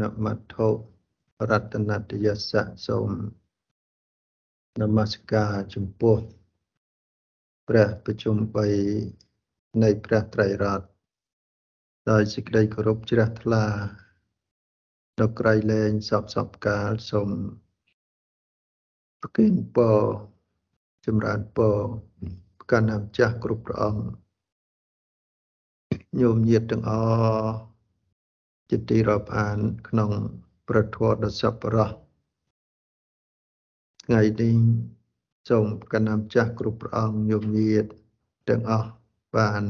[0.00, 0.68] នមត្ថុ
[1.50, 3.08] រតនតយសៈសូម
[4.80, 6.18] នមស្ការចំពោះ
[7.68, 8.36] ព្រះប្រជុំ
[9.10, 10.88] 3នៃព្រះត្រៃរតន៍
[12.10, 13.64] ដោយសេចក្តីគោរពជ្រះថ្លា
[15.18, 17.28] ដល់ក្រៃលែងសពសពកាលសូម
[19.20, 19.98] ប្រគិនពរ
[21.06, 21.76] ចម្រើនពរ
[22.72, 24.04] កណ្ណាម្ចាស់គ្រប់ព្រះអង្គ
[26.20, 26.92] ញោមញាតទាំងអ
[27.46, 27.73] ស់
[28.70, 30.10] ជាទីរាប់អានក្នុង
[30.68, 31.90] ប្រធមដ៏សប្បុរស
[34.04, 34.56] ថ្ងៃនេះ
[35.48, 37.84] សូមកណ្ណាម្ចាស់គ្រប់ព្រះអង្គញោមញាត
[38.48, 38.90] ទាំងអស់
[39.36, 39.62] បាន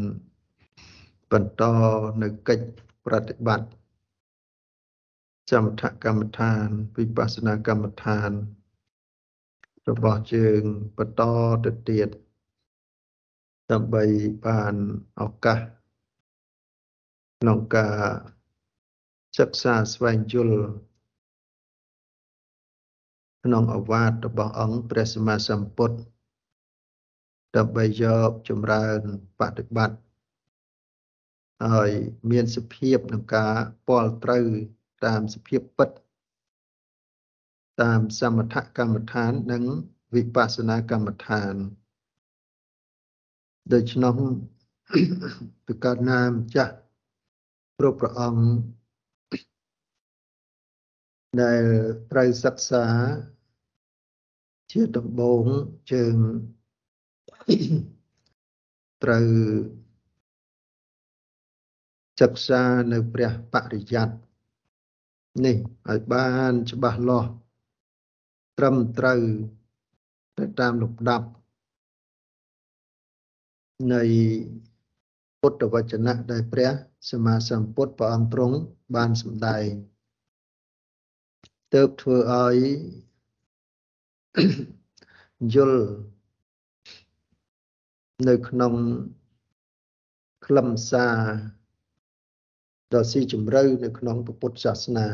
[1.33, 1.63] បន្ត
[2.23, 2.67] នៅកិច្ច
[3.05, 3.69] ប្រតិបត្តិ
[5.51, 6.67] សមថកម្មដ្ឋាន
[6.97, 8.31] វិបស្សនាកម្មដ្ឋាន
[9.89, 10.63] របស់ជើង
[10.99, 11.23] បន្ត
[11.65, 12.09] ទៅទៀត
[13.71, 14.05] ដើម្បី
[14.47, 14.75] បាន
[15.21, 15.59] ឱកាស
[17.41, 18.34] ក្នុងការ
[19.39, 20.59] សិក្សាស្វែងយល់
[23.45, 25.97] ក្នុងអវាទរបស់អង្គព្រះសម្មាសម្ពុទ្ធ
[27.57, 29.01] ដើម្បីយកចម្រើន
[29.39, 29.99] បប្រតិបត្តិ
[31.65, 31.91] ហើយ
[32.31, 33.55] មានសភាពក្នុងការ
[33.89, 34.47] ពាល់ត្រូវ
[35.05, 35.91] តាមសភាពពិត
[37.83, 39.65] តាមសមថកម្មដ្ឋាននិង
[40.15, 41.55] វិបស្សនាកម្មដ្ឋាន
[43.73, 44.17] ដូច្នោះ
[45.67, 46.75] ប្រកាសណាម្ចាស់
[47.79, 48.45] គ្រប់ព្រះអង្គ
[51.43, 51.63] ដែល
[52.11, 52.87] ត្រូវសិក្សា
[54.73, 55.45] ជាដំបូង
[55.93, 56.17] ជើង
[59.03, 59.27] ត្រូវ
[62.21, 64.09] សិក្សានៅព្រះបរិយ័ត
[65.45, 65.57] នេះ
[65.89, 67.31] ឲ្យបានច្បាស់លាស់
[68.59, 69.21] ត្រឹមត្រូវ
[70.39, 71.29] ទៅតាមលំដាប់
[73.93, 74.03] នៃ
[75.41, 76.71] ពុទ្ធវចនៈដែលព្រះ
[77.11, 78.57] សម្មាសម្ពុទ្ធព្រះអង្គទ្រង់
[78.95, 79.69] បានសម្ដែង
[81.75, 82.59] ទើបធ្វើឲ្យ
[85.55, 85.85] យល់
[88.29, 88.75] នៅក្នុង
[90.47, 91.19] ខ្លឹមសារ
[92.93, 95.09] ដ៏ស៊ីជម្រៅនៅក្នុងពុទ្ធសាសនា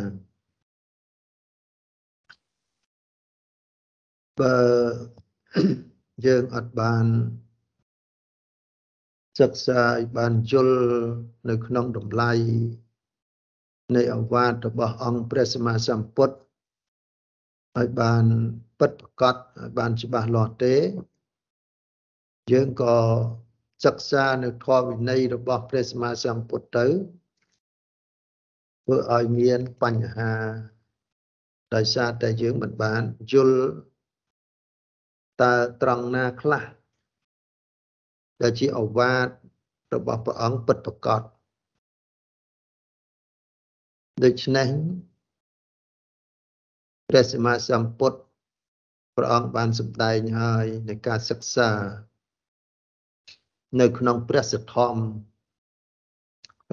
[4.41, 4.57] បើ
[6.27, 7.07] យើងអត់បាន
[9.39, 10.81] សិក្សាឲ្យបានយល់
[11.49, 12.33] នៅក្នុងតម្លៃ
[13.97, 16.37] នៃអវាទរបស់អង្គព្រះសម្មាសម្ពុទ្ធ
[17.79, 18.25] ឲ្យបាន
[18.79, 20.77] ពិតប្រកបឲ្យបានច្បាស់លាស់ទេ
[22.53, 22.97] យើងក៏
[23.85, 26.87] សិក្សានៅធម៌វិន័យរបស់ព្រះសម្មាសម្ពុទ្ធទៅ
[28.85, 30.33] ធ្វើឲ្យមានបញ្ហា
[31.75, 33.61] ដោយសារតែយើងមិនបានយល់
[35.43, 36.65] តើត្រង់ណាខ្លះ
[38.43, 39.29] ដែលជាអវាទ
[39.95, 41.23] របស់ព្រះអង្គពិតប្រកប
[44.25, 44.69] ដូច្នេះ
[47.13, 48.19] ព្រះសម្មាសម្ពុទ្ធ
[49.17, 51.71] ព្រះអង្គបានសម្ដែងហើយในការសិក្សា
[53.81, 54.95] នៅក្នុងព្រះសទ្ធំ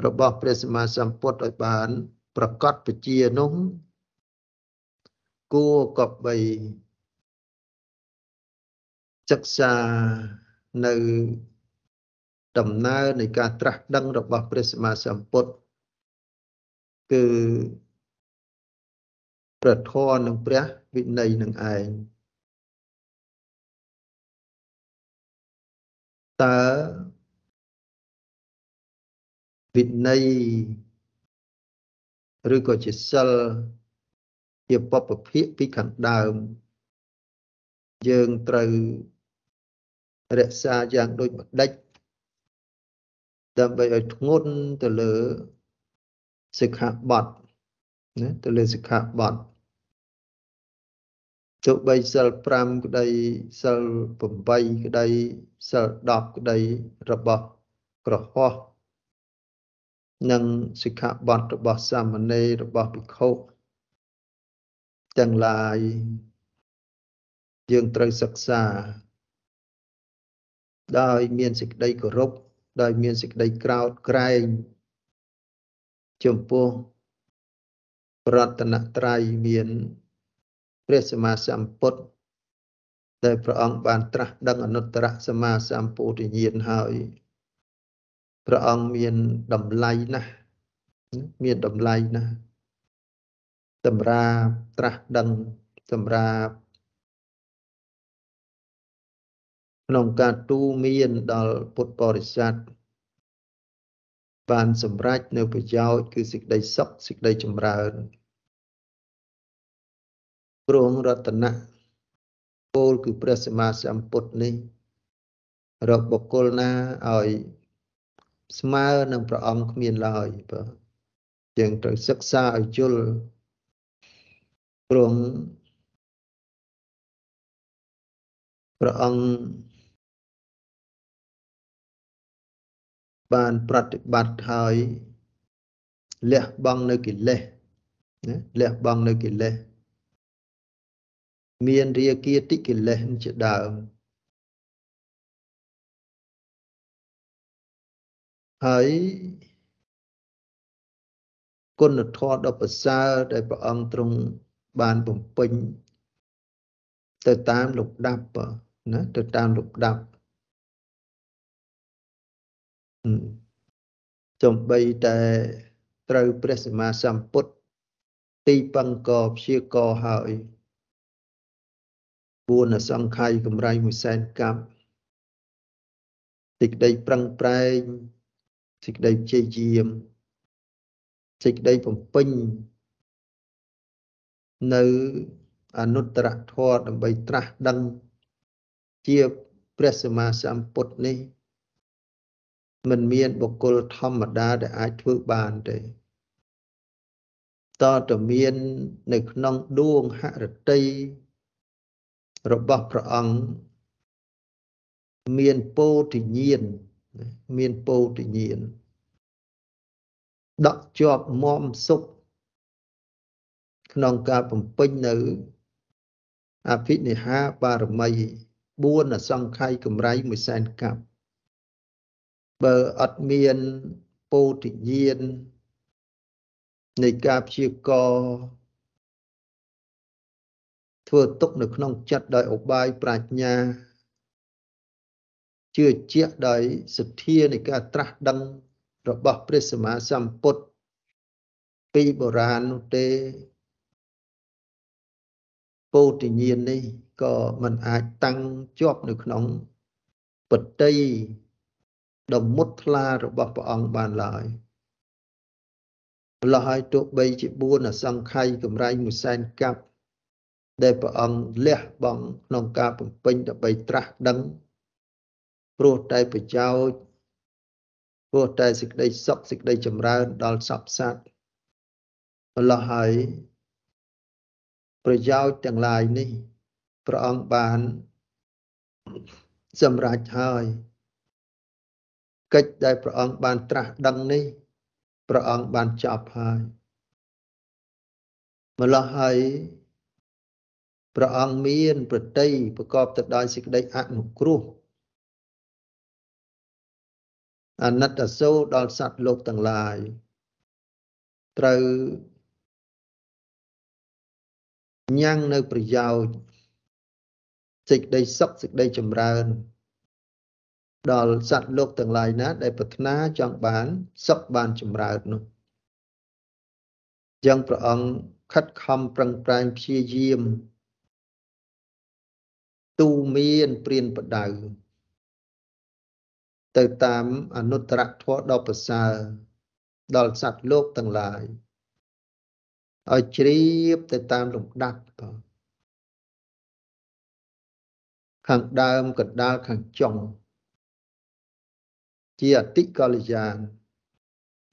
[0.05, 1.89] របស់ព្រះសម្មាសម្ពុទ្ធឲ្យបាន
[2.37, 3.51] ប្រកបពជានោះ
[5.53, 6.35] គួរកបី
[9.31, 9.73] សិក្សា
[10.85, 10.93] នៅ
[12.57, 15.51] ដំណើរនៃការត្រាស់ដឹងរបស់ព្រះសម្មាសម្ពុទ្ធ
[17.11, 17.23] គឺ
[19.61, 20.63] ព្រះធម៌និងព្រះ
[20.95, 21.87] វិន័យនឹងឯង
[26.43, 26.61] តើ
[29.75, 30.23] វិន័យ
[32.55, 33.29] ឬក៏ជាសិល
[34.69, 36.33] ជាបពភិកពីខាងដើម
[38.09, 38.71] យើងត្រូវ
[40.37, 41.71] រក្សាយ៉ាងដូចម្ដេច
[43.59, 44.51] ដើម្បីឲ្យធ្ងន់
[44.81, 45.13] ទៅលើ
[46.59, 47.25] សិក្ខាបទ
[48.21, 49.35] ណាទៅលើសិក្ខាបទ
[51.65, 53.05] ទោះបីសិល5ក្តី
[53.61, 53.81] សិល
[54.29, 55.05] 8ក្តី
[55.69, 56.57] សិល10ក្តី
[57.11, 57.43] របស់
[58.05, 58.53] ក្រហោះ
[60.31, 60.43] និង
[60.83, 63.29] សិក្ខាបទរបស់សាមណេររបស់ភិក្ខុ
[65.19, 65.77] ទាំងឡាយ
[67.71, 68.63] យើងត្រូវសិក្សា
[70.99, 72.31] ដោយមានសេចក្តីគោរព
[72.81, 74.43] ដោយមានសេចក្តីក្រោតក្រែង
[76.25, 76.67] ចំពោះ
[78.35, 79.67] រតនត្រ័យមាន
[80.87, 82.01] ព្រះសម្មាសម្ពុទ្ធ
[83.25, 86.93] ដែលព្រះអង្គបានត្រាស់ដឹងអនុត្តរសម្មាសម្ពុទ្ធញ្ញាណហើយ
[88.47, 89.15] ព្រះអង្គមាន
[89.53, 90.31] តម្លៃណាស់
[91.43, 92.33] មានតម្លៃណាស់
[93.85, 95.29] សម្រាប់ត្រាស់ដឹង
[95.91, 96.53] សម្រាប់
[99.87, 102.53] ក្នុងការទូមានដល់ពុទ្ធបរិស័ទ
[104.51, 107.91] បានសម្រេចនៅប្រយោជន៍គឺសេចក្តីសុខសេចក្តីចម្រើន
[110.67, 111.51] ព្រងរតនៈ
[112.73, 114.53] ពលគឺព្រះសម្មាសម្ពុទ្ធនេះ
[115.89, 116.69] រកបុគ្គលណា
[117.07, 117.29] ឲ្យ
[118.59, 120.67] ស្មើនឹងព្រះអង្គគ្មានឡើយបាទ
[121.59, 123.01] យើងត្រូវសិក្សាឲ្យយល់
[124.89, 125.13] ព្រម
[128.79, 129.23] ព្រះអង្គ
[133.33, 134.75] បានប្រតិបត្តិហើយ
[136.31, 137.41] លះបង់នៅកិលេស
[138.27, 139.53] ណាលះបង់នៅកិលេស
[141.65, 143.71] មានរាគាតិកិលេសជាដើម
[148.65, 148.87] ហើយ
[151.79, 154.17] គុណធម៌ដ៏ប្រសើរដែលព្រះអង្គទ្រង់
[154.81, 155.51] បានបំពេញ
[157.27, 158.23] ទៅតាមលំដាប់
[158.93, 160.01] ណាទៅតាមលំដាប់
[164.43, 165.17] ចំបីតែ
[166.09, 167.51] ត្រូវព្រះសម្មាសម្ពុទ្ធ
[168.47, 170.29] ទីបង្កព្យាករហើយ
[172.47, 174.61] ពួនអសង្ខ័យកម្រៃមួយសែនកាប់
[176.59, 177.79] សេចក្តីប្រឹងប្រែង
[178.85, 179.87] សេចក្តីព្យាយាម
[181.43, 182.27] សេចក្តីបំពេញ
[184.73, 184.83] នៅ
[185.79, 187.79] អនុត្តរធម៌ដើម្បីត្រាស់ដឹង
[189.07, 189.19] ជា
[189.77, 191.17] ព្រះសម្មាសម្ពុទ្ធនេះ
[192.89, 195.77] មិនមានបុគ្គលធម្មតាដែលអាចធ្វើបានទេ
[197.83, 198.55] តតមាន
[199.13, 200.81] នៅក្នុងដួងហរតី
[202.51, 203.33] របស់ព្រះអង្គ
[205.39, 206.61] មានពោធិញ្ញាណ
[207.57, 208.59] មានពោធិញ្ញាណ
[210.65, 212.01] ដកជាប់មមសុខ
[213.93, 215.15] ក្នុងការបំពេញនៅ
[216.69, 218.09] អភិនិហាបារមី
[218.63, 221.01] 4អសង្ខ័យកម្រៃមួយសែនកាប់
[222.63, 223.57] បើអត់មាន
[224.31, 225.19] ពោធិញ្ញាណ
[227.03, 228.13] នៃការព្យាករ
[231.07, 233.53] ធ្វើទុកនៅក្នុងចិត្តដោយឧបាយប្រាជ្ញា
[235.77, 236.61] ជឿជាក់ដោយ
[236.97, 238.39] សទ្ធានៃការត្រាស់ដឹង
[239.09, 240.61] របស់ព្រះសម្មាសម្ពុទ្ធ
[241.93, 243.07] ពីបុរាណនោះទេ
[245.93, 246.81] ពោធិញ្ញាណនេះ
[247.21, 248.39] ក៏មិនអាចតាំង
[248.79, 249.43] ជាប់នៅក្នុង
[250.51, 250.93] បតី
[252.33, 254.43] ដ៏មុតថ្លារបស់ព្រះអង្គបានឡើយ
[256.43, 259.81] ម្ល៉េះហើយទោះបីជា4អសង្ខ័យកម្រៃមួយសែនកាប់
[260.83, 264.39] ដែលព្រះអង្គលះបង់ក្នុងការបំពេញដើម្បីត្រាស់ដឹង
[265.77, 266.97] ព្រោះតែប្រយោជន៍
[268.31, 271.21] ព្រោះតែសេចក្តីសុខសេចក្តីចម្រើនដល់សពសត្វ
[272.55, 273.11] ម្ល៉េះហើយ
[275.05, 276.29] ប្រយោជន៍ទាំងឡាយនេះ
[277.07, 277.79] ព្រះអង្គបាន
[279.81, 280.63] សម្រេចហើយ
[282.53, 284.43] កិច្ចដែលព្រះអង្គបានត្រាស់ដឹងនេះ
[285.29, 286.59] ព្រះអង្គបានចប់ហើយ
[288.81, 289.37] ម្ល៉េះហើយ
[291.19, 292.47] ព្រះអង្គមានប្រតិ
[292.77, 294.61] ប្រកបទៅដោយសេចក្តីអនុគ្រោះ
[297.83, 299.97] អណិតសូរដល់សត្វលោកទាំងឡាយ
[301.59, 301.81] ត្រូវ
[305.21, 306.33] ញ៉ាំងនៅប្រយោជន៍
[307.89, 309.45] សេចក្តីសុខសេចក្តីចម្រើន
[311.11, 313.85] ដល់សត្វលោកទាំងឡាយណា ដែលប្រាថ្នាចង់បាន
[314.27, 315.41] សុខបានចម្រើននោះ
[317.45, 318.07] យ៉ាងព្រះអង្គ
[318.53, 320.41] ខិតខំប្រឹងប្រែងព្យាយាម
[322.99, 324.45] ទូមានព្រានបដៅ
[326.77, 327.25] ទៅតាម
[327.57, 329.13] អនុត្តរធម៌ដ៏ប្រសើរ
[330.15, 331.41] ដល់សត្វលោកទាំងឡាយ
[333.13, 333.61] ឲ្យជ្រា
[333.95, 335.23] បទៅតាមលំដាប់ត
[338.47, 340.15] ខាងដើមកណ្ដាលខាងចុង
[342.41, 343.55] ជាអតិកល្យាន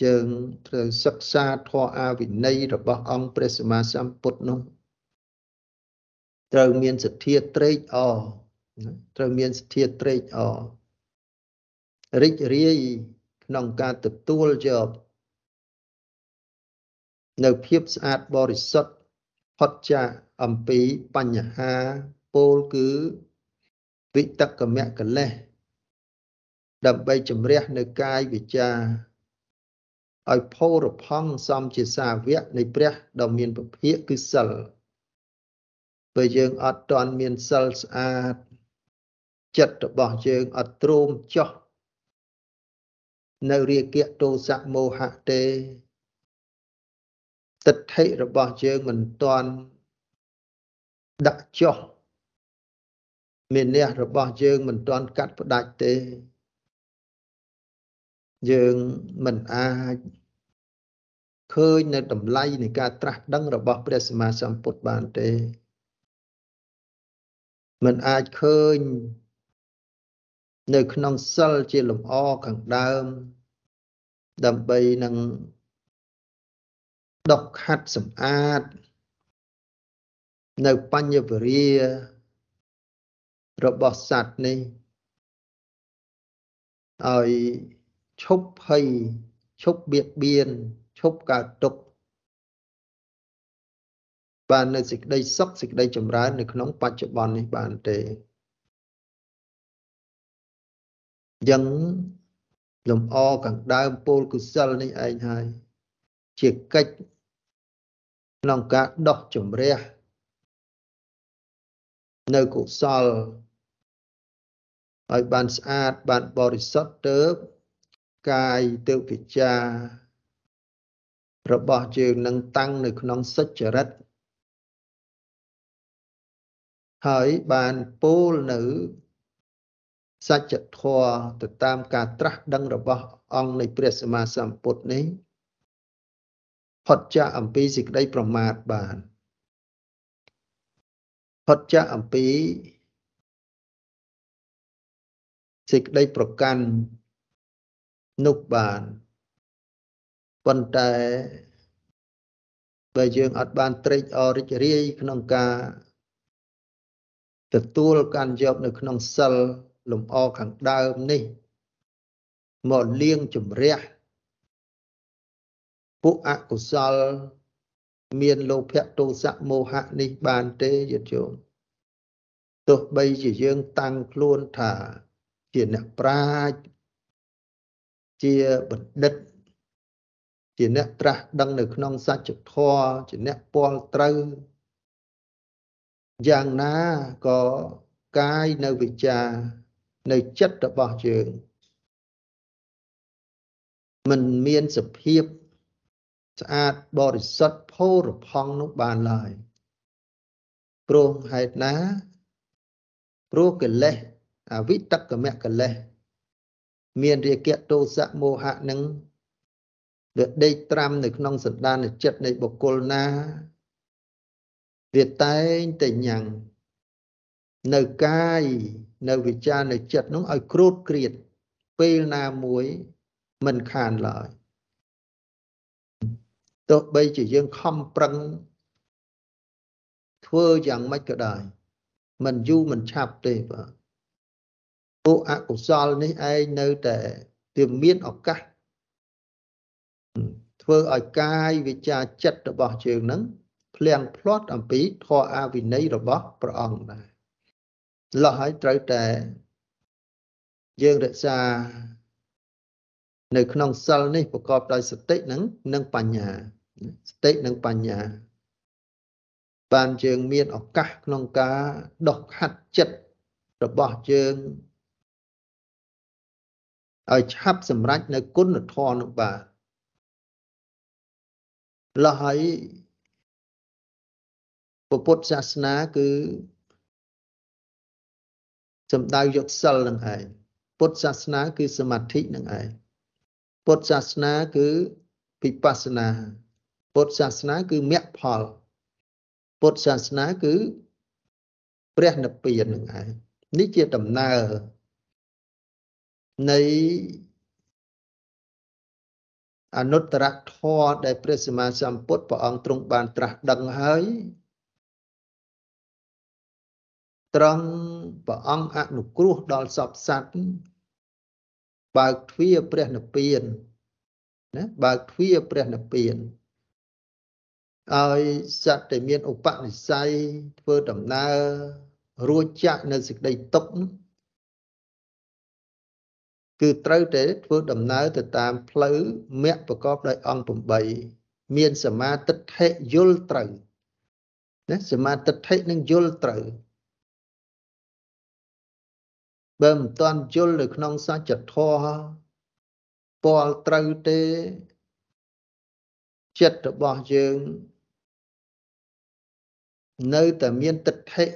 [0.05, 0.27] យើង
[0.67, 4.59] ត្រូវសិក្សាធម៌អាវិន័យរបស់អង្គព្រះសម្មាសម្ពុទ្ធនោះ
[6.55, 8.19] ត្រូវមានសទ្ធាត្រេកអរ
[9.17, 10.59] ត្រូវមានសទ្ធាត្រេកអរ
[12.23, 12.77] រីករាយ
[13.45, 14.89] ក្នុងការទទួលយក
[17.45, 18.93] នៅភាពស្អាតបរិសុទ្ធ
[19.59, 20.09] ផុតចាក
[20.43, 20.81] អំពី
[21.17, 21.75] បញ្ហា
[22.35, 22.89] ពោលគឺ
[24.15, 25.31] វិតកមៈកលេស
[26.87, 28.69] ដើម្បីជំរះនៅកាយវិចា
[30.33, 34.74] ឲ្យផោរផង់សំជាសាវកនៃព្រះដ៏មានពភាកគឺសិលបើ
[36.37, 38.35] យើងអត់ទាន់មានសិលស្អាត
[39.59, 41.51] ចិត្តរបស់យើងអត់ទ្រាំចោះ
[43.51, 45.43] នៅរាគៈទោសៈមោហៈទេ
[47.67, 49.51] ទិដ្ឋិរបស់យើងមិនទាន់
[51.27, 51.77] ដាក់ចុះ
[53.55, 55.95] មានះរបស់យើងមិនទាន់កាត់ផ្ដាច់ទេ
[58.51, 58.77] យើង
[59.25, 59.97] មិនអាច
[61.55, 65.29] ឃើញនៅតម្លៃនៃការត្រាស់ដឹងរបស់ព្រះសម្មាសម្ពុទ្ធបានទេ
[67.85, 68.79] មិនអាចឃើញ
[70.75, 72.13] នៅក្នុងសិលជាលំអ
[72.45, 73.07] ខាងដើម
[74.45, 75.15] ដើម្បីនឹង
[77.31, 78.63] ដុសខាត់សម្អាត
[80.67, 81.71] នៅបញ្ញវរា
[83.65, 84.59] របស់សត្វនេះ
[87.07, 87.31] ឲ្យ
[88.23, 88.85] ឈប់ភ័យ
[89.63, 90.49] ឈប់បៀតបៀន
[91.01, 91.81] ឈប់កើតទុក្ខ
[94.51, 97.99] បាននៅសេចក្តីសុខសេចក្តីចម្រើននៅក្នុងបច្ចុប្បន្ននេះបានទេ
[101.49, 101.65] យ៉ាង
[102.91, 105.45] លំអខាងដើមពោលកុសលនេះឯងហើយ
[106.41, 106.93] ជាកិច្ច
[108.43, 109.79] ក្នុងការដោះជំរះ
[112.35, 113.05] នៅកុសល
[115.13, 117.21] ឲ្យបានស្អាតបានបរិសុទ្ធទៅ
[118.31, 119.53] កាយទៅវិចា
[121.53, 123.89] របស់យើងនឹងតាំងនៅក្នុងសុចរិត
[127.07, 128.61] ហើយបានពោលនៅ
[130.29, 135.05] សច្ចធម៌ទៅតាមការត្រាស់ដឹងរបស់អង្គនៃព្រះសម្មាសម្ពុទ្ធនេះ
[136.87, 138.97] ផុតចាកអំពីសេចក្តីប្រមាទបាន
[141.47, 142.27] ផុតចាកអំពី
[145.73, 146.65] សេចក្តីប្រកាន់
[148.27, 148.81] នោះបាន
[150.47, 150.93] ប៉ុន្តែ
[152.97, 155.55] បើយើងអត់បានត្រេកអររីករាយក្នុងការ
[157.55, 159.35] ទទួលកាន់យកនៅក្នុងសិល
[159.91, 161.23] លំអខាងដើមនេះ
[162.71, 163.79] មកលៀងជំរះ
[166.03, 166.95] ពួកអកុសល
[168.21, 171.31] មានលោភៈទោសៈមោហៈនេះបានទេយល់ជោម
[172.69, 174.73] ទោះបីជាយើងតាំងខ្លួនថា
[175.55, 176.57] ជាអ្នកប្រាជ្ញ
[178.23, 178.35] ជា
[178.71, 179.15] បណ្ឌិត
[180.59, 184.17] ជាអ្នកត្រាស់ដឹងនៅក្នុងសច្ចធម៌ជាអ្នកពាល់ត្រូវ
[186.29, 186.77] យ៉ាងណា
[187.27, 187.41] ក៏
[188.19, 189.27] កាយនៅវិចារ
[190.13, 191.27] នៅចិត្តរបស់យើង
[194.11, 195.25] มันមានសភាព
[196.41, 199.31] ស្អាតបរិសុទ្ធផូរផង់នោះបានឡើយ
[200.89, 201.75] ព្រោះហេតុណា
[203.33, 203.97] ព្រោះកិលេស
[204.53, 205.73] អវិតកមកិលេស
[207.03, 208.81] មានរាគៈទោសៈមោហៈនឹង
[210.19, 213.05] វាដេកត្រាំនៅក្នុងសន្តានចិត្តនៃបុគ្គលណា
[214.95, 216.25] វាតែងតែញ៉ាំង
[217.75, 218.43] នៅកាយ
[219.09, 221.13] នៅវិចារនៅចិត្តនោះឲ្យគ្រូតគ្រៀត
[221.79, 222.65] ពេលណាមួយ
[223.47, 224.29] មិនខានឡើយ
[226.71, 228.15] ទោះបីជាយើងខំប្រឹង
[230.27, 231.41] ធ្វើយ៉ាងម៉េចក៏ដោយ
[232.25, 233.71] មិនយូរមិនឆាប់ទេបាទ
[235.05, 236.99] ពួកអកុសលនេះឯងនៅតែ
[237.57, 238.41] វាមានឱកាស
[240.63, 243.23] ធ្វើឲ្យកាយវិចារចិត្តរបស់យើងនឹង
[243.77, 247.07] ភ្លៀងផ្្លាត់អំពីធម៌អវិន័យរបស់ព្រះអង្គដែរ
[248.23, 249.05] លោះហើយត្រូវតែ
[250.83, 251.39] យើងរក្សា
[253.37, 255.43] នៅក្នុងសិលនេះប្រកបដោយសតិនិង
[255.75, 256.29] និងបញ្ញា
[257.11, 257.99] សតិនិងបញ្ញា
[259.73, 261.61] បានយើងមានឱកាសក្នុងការ
[262.09, 262.97] ដោះខាត់ចិត្ត
[263.65, 264.35] របស់យើង
[267.13, 269.41] ឲ្យឆាប់សម្រេចនៅគុណធម៌នោះបាទ
[272.05, 272.39] លះហើយ
[274.91, 276.09] ពុទ្ធសាសនាគឺ
[278.93, 280.25] សំដៅយកសិលនឹងឯង
[280.79, 282.69] ពុទ្ធសាសនាគឺសមាធិនឹងឯង
[283.67, 284.69] ពុទ្ធសាសនាគឺ
[285.43, 286.09] វិបស្សនា
[286.95, 288.43] ពុទ្ធសាសនាគឺមគ្គផល
[289.61, 290.55] ពុទ្ធសាសនាគឺ
[291.97, 293.09] ព្រះនិព្វាននឹងឯង
[293.59, 294.43] នេះជាដំណើរ
[296.51, 296.61] នៃ
[299.79, 304.05] អនុត្តរធម៌ដែលព្រះសម្មាសម្ពុទ្ធព្រះអង្គទ្រង់បានត្រាស់ដឹងហើយ
[307.35, 307.67] ត្រង់
[308.27, 310.31] ព្រះអង្គអនុគ្រោះដល់សពសត្វ
[311.97, 313.43] បើកទ្វារព្រះនិព្វាន
[314.57, 316.17] ណាបើកទ្វារព្រះនិព្វាន
[317.93, 318.23] ឲ្យ
[318.65, 320.11] សត្វដែលមានឧបនិស្ស័យ
[320.61, 321.37] ធ្វើដំណើរ
[322.29, 323.75] រួចចាក់នៅសេចក្តីទុក្ខ
[326.61, 328.99] គឺត្រូវតែធ្វើដំណើរទៅតាមផ្លូវ
[329.45, 330.51] មគ្គប្រកបដោយអង្គ
[331.01, 333.51] 8មានសមាទិដ្ឋិយល់ត្រូវ
[334.71, 336.43] ណាសមាទិដ្ឋិនឹងយល់ត្រូវ
[339.63, 341.97] បើមិនទាន់យល់នៅក្នុងសច្ចធម៌
[343.25, 344.21] ពាល់ត្រូវទេ
[346.41, 347.39] ចិត្តរបស់យើង
[350.15, 351.27] នៅតែមានទិដ្ឋិ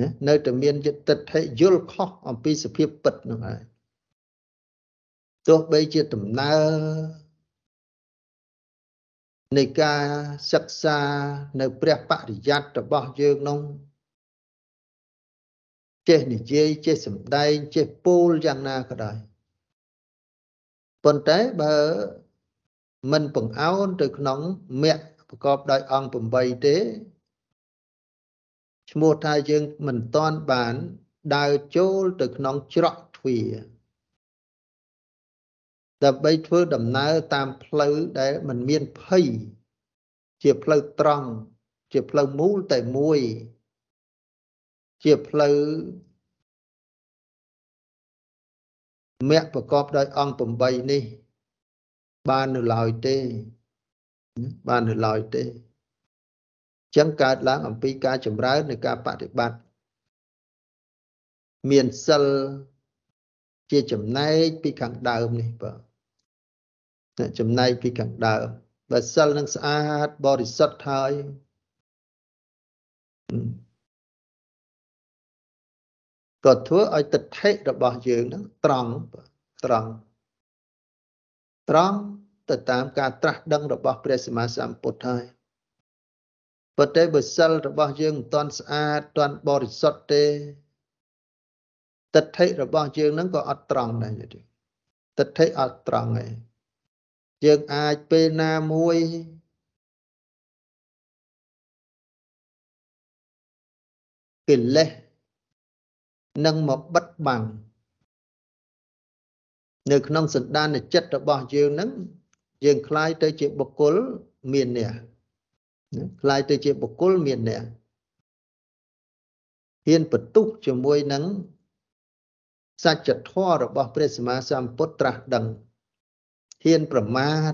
[0.00, 3.60] ណានៅតែមានយតិដ្ឋិយល់ខុសអំពីសភាពពិតនោះហើយ
[5.48, 6.72] ទោះបីជាដំណើរ
[9.56, 10.04] នៃការ
[10.52, 10.98] សិក្សា
[11.60, 13.60] នៅព្រះបរិយ័តរបស់យើងនោះ
[16.08, 19.16] ចេះនិយាយចេះសម្ដែងចេះពោលយ៉ាងណាក៏ដោយ
[21.04, 21.76] ប៉ុន្តែបើ
[23.12, 24.40] មិនបង្អោនទៅក្នុង
[24.82, 26.76] មគ្គប្រកបដោយអង្គ8ទេ
[28.90, 30.74] ឈ្មោះថាយើងមិនតាន់បាន
[31.36, 33.54] ដើរចូលទៅក្នុងច្រកទ្វារ
[36.04, 39.24] ដើម្បីធ្វើដំណើរតាមផ្លូវដែលมันមានភ័យ
[40.42, 41.28] ជាផ្លូវត្រង់
[41.92, 43.18] ជាផ្លូវមូលតែមួយ
[45.04, 45.56] ជាផ្លូវ
[49.30, 51.02] មគ្គប្រកបដោយអង្គ8នេះ
[52.30, 53.16] បាននៅឡើយទេ
[54.68, 55.42] បាននៅឡើយទេ
[56.96, 59.58] ចឹងកើតឡើងអំពីការចម្រើននៃការបប្រតិបត្តិ
[61.70, 62.24] មានសិល
[63.70, 68.46] ជាចំណែកពីខាងដើមនេះបាទចំណែកពីខាងដើម
[68.90, 71.12] បើសិលនឹងស្អាតបរិសុទ្ធហើយ
[76.44, 78.92] ក៏ធ្វើឲ្យទិដ្ឋិរបស់យើងហ្នឹងត្រង់
[79.64, 79.90] ត្រង់
[81.70, 81.98] ត្រង់
[82.50, 85.24] ទៅតាមការត្រាស់ដឹងរបស់ព្រះសម្មាសម្ពុទ្ធហើយ
[86.76, 90.24] ប៉ុន្តែបើសិលរបស់យើងមិនទាន់ស្អាតទាន់បរិសុទ្ធទេ
[92.14, 94.40] ទិដ្ឋិរបស់យើងហ្នឹងក៏អត់ត្រង់ដែរទេ
[95.18, 96.26] ទិដ្ឋិអត់ត្រង់ទេ
[97.44, 98.96] យើងអាចពេលណាមួយ
[104.48, 105.03] កិលេស
[106.45, 107.43] នឹងមកបិទបាំង
[109.91, 111.89] នៅក្នុងសន្តានចិត្តរបស់យើងហ្នឹង
[112.65, 113.95] យើងคล้ายទៅជាបុគ្គល
[114.53, 114.93] មានអ្នក
[116.21, 117.63] คล้ายទៅជាបុគ្គលមានអ្នក
[119.85, 121.23] ហ៊ានបន្ទុះជាមួយនឹង
[122.83, 125.45] សច្ចធម៌របស់ព្រះសម្មាសម្ពុទ្ធត្រាស់ដឹង
[126.63, 127.53] ហ៊ានប្រមាថ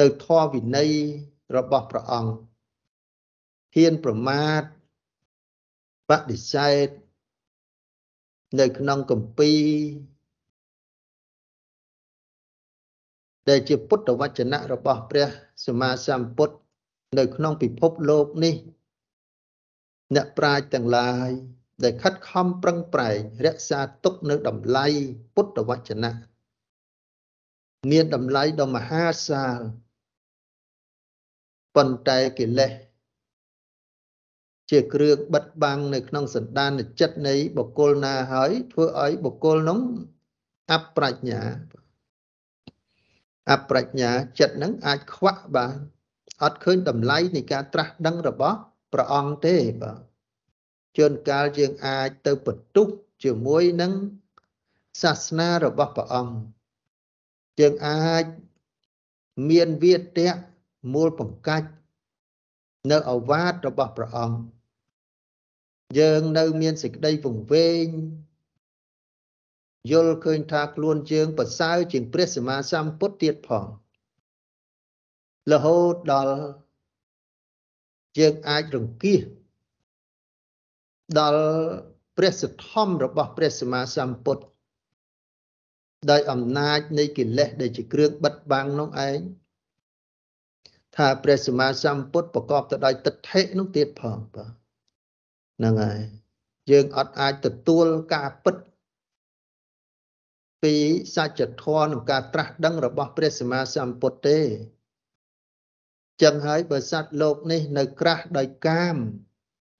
[0.00, 0.92] នៅធម៌វិន័យ
[1.56, 2.32] របស់ព្រះអង្គ
[3.74, 4.62] ហ៊ានប្រមាថ
[6.09, 6.87] បដិសេធ
[8.59, 9.51] នៅក្នុងកម្ពី
[13.49, 15.27] ដែលជាពុទ្ធវចនៈរបស់ព្រះ
[15.65, 16.55] សម្មាសម្ពុទ្ធ
[17.17, 18.55] នៅក្នុងពិភពលោកនេះ
[20.15, 21.29] អ្នកប្រាជ្ញទាំងឡាយ
[21.83, 24.85] ដែលខិតខំប្រឹងប្រែងរក្សាទុកនៅតម្លៃ
[25.35, 26.11] ពុទ្ធវចនៈ
[27.91, 29.59] មានតម្លៃដ៏មហាសាល
[31.75, 32.71] ប៉ុន្តែកិលេស
[34.69, 39.79] ជាគ្រឿងបិទបាំងនៅក្នុងសន្តានចិត្តនៃបុគ្គលណាហើយធ្វើឲ្យបុគ្គលនោះ
[40.71, 41.41] អប្រាជ្ញា
[43.51, 45.75] អប្រាជ្ញាចិត្តនឹងអាចខ្វាក់បាន
[46.43, 48.57] អត់ឃើញតម្លៃនៃការត្រាស់ដឹងរបស់
[48.93, 49.99] ព្រះអង្គទេបាទ
[50.97, 52.87] ជួនកាលយើងអាចទៅបន្ទុះ
[53.23, 53.91] ជាមួយនឹង
[55.01, 56.33] សាសនារបស់ព្រះអង្គ
[57.59, 58.25] យើងអាច
[59.49, 60.37] មានវាទៈ
[60.93, 61.69] មូលបង្កាច់
[62.91, 64.58] នៅអវាទរបស់ព្រះអង្គ
[65.97, 67.85] យើងនៅមានសេចក្តីពង្វេង
[69.91, 73.67] យល់ឃើញថាខ្លួនយើងប្រសើរជាងព្រះសម្មាសម្ពុទ្ធទៀតផង
[75.51, 76.35] រហូតដល់
[78.19, 79.21] យើងអាចរង្គៀស
[81.19, 81.43] ដល់
[82.17, 84.43] ព្រះសទ្ធំរបស់ព្រះសម្មាសម្ពុទ្ធ
[86.11, 89.19] ដោយអំណាចនៃកិលេសដែលជាគ្រឿងបិទបាំងនោះឯង
[90.95, 94.58] ថាព្រះសម្មាសម្ពុទ្ធប្រកបទៅដោយទិដ្ឋិនោះទៀតផងបាទ
[95.59, 95.99] ហ្នឹងហើយ
[96.71, 98.55] យើងអត់អាចទទួលការពិត
[100.63, 100.75] ពី
[101.15, 104.39] សច្ចធម៌និងការត្រាស់ដឹងរបស់ព្រះសម្មាសម្ពុទ្ធទេ
[106.21, 108.95] ចឹងហើយបើសត្វលោកនេះនៅក្រាស់ដោយកាម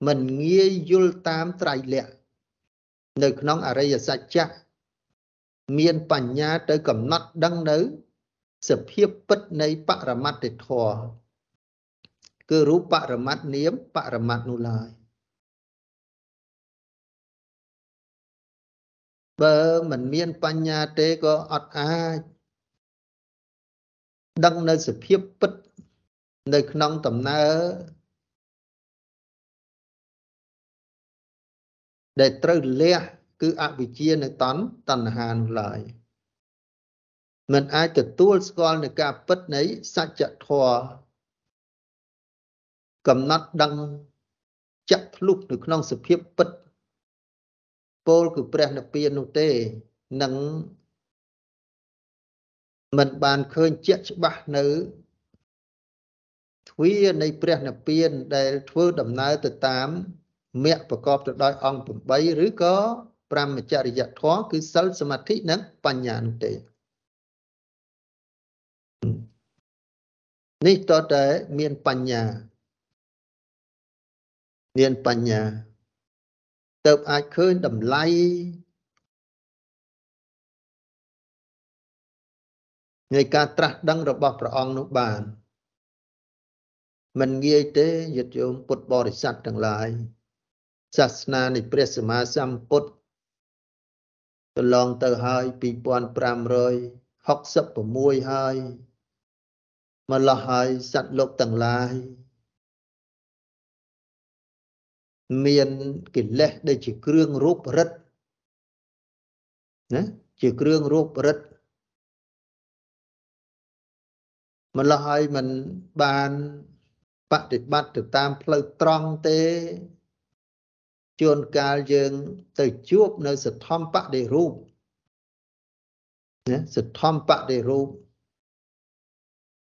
[0.07, 2.11] មិនងាយយល់តាមត្រៃលក្ខ
[3.23, 4.47] នៅក្នុងអរិយសច្ចៈ
[5.77, 7.77] មានបញ្ញាទៅកំណត់ដឹងនៅ
[8.69, 10.97] សភាពពិតនៃបរមត្តធម៌
[12.49, 14.89] គឺរូបបរមត្តនាមបរមត្តនោះឡើយ
[19.41, 19.57] បើ
[19.91, 22.19] មិនមានបញ្ញាទេក៏អត់អាច
[24.45, 25.51] ដឹងនៅសភាពពិត
[26.53, 27.57] នៅក្នុងដំណើរ
[32.19, 32.97] ដែលត្រូវលះ
[33.41, 35.79] គឺអវិជ្ជានៅតណ្តណ្ហានោះឡើយ
[37.53, 39.61] មិនអាចទទួលស្គាល់នៅការពិតនៃ
[39.95, 40.79] សច្ចធម៌
[43.07, 43.73] កំណត់ដឹង
[44.91, 46.49] ចាក់ភ្លុះនៅក្នុងសភាពពិត
[48.07, 49.49] ពលគឺព្រះនិព្វាននោះទេ
[50.21, 50.33] នឹង
[52.97, 54.65] មិនបានឃើញជាក់ច្បាស់នៅ
[56.69, 59.89] ទ្វានៃព្រះនិព្វានដែលធ្វើដំណើរទៅតាម
[60.65, 62.75] មគ្គប្រកបទៅដោយអង្គ8ឬក៏
[63.31, 66.51] ប្រមចរិយធម៌គឺសិលសមាធិនិងបញ្ញានោះទេ
[70.67, 71.25] នេះតតែ
[71.59, 72.23] មានបញ្ញា
[74.77, 75.68] មានបញ្ញា
[76.87, 78.03] ទៅអាចឃើញតម្លៃ
[83.15, 85.21] នៃការត្រាស់ដឹងរបស់ព្រះអង្គនោះបាន
[87.19, 89.89] មិនងាយទេយត្តយោមពុទ្ធបរិស័ទទាំងឡាយ
[90.97, 92.89] សាសនានៃព្រះសម្មាសម្ពុទ្ធ
[94.57, 98.55] កន្លងទៅហើយ2566ហើយ
[100.11, 101.93] ម្ល៉េះហើយសត្វលោកទាំងឡាយ
[105.45, 105.69] មាន
[106.15, 107.95] កិលេសដែលជាគ្រឿងរូបរិទ្ធ
[109.95, 110.03] ណា
[110.41, 111.43] ជាគ្រឿងរូបរិទ្ធ
[114.77, 115.47] ម្ល៉េះហើយមិន
[116.01, 116.31] បាន
[117.31, 119.41] បដិបត្តិទៅតាមផ្លូវត្រង់ទេ
[121.21, 122.11] ជួនកាលយើង
[122.59, 124.53] ទៅជួបនៅសទ្ធំបដិរូប
[126.51, 127.87] ណាសទ្ធំបដិរូប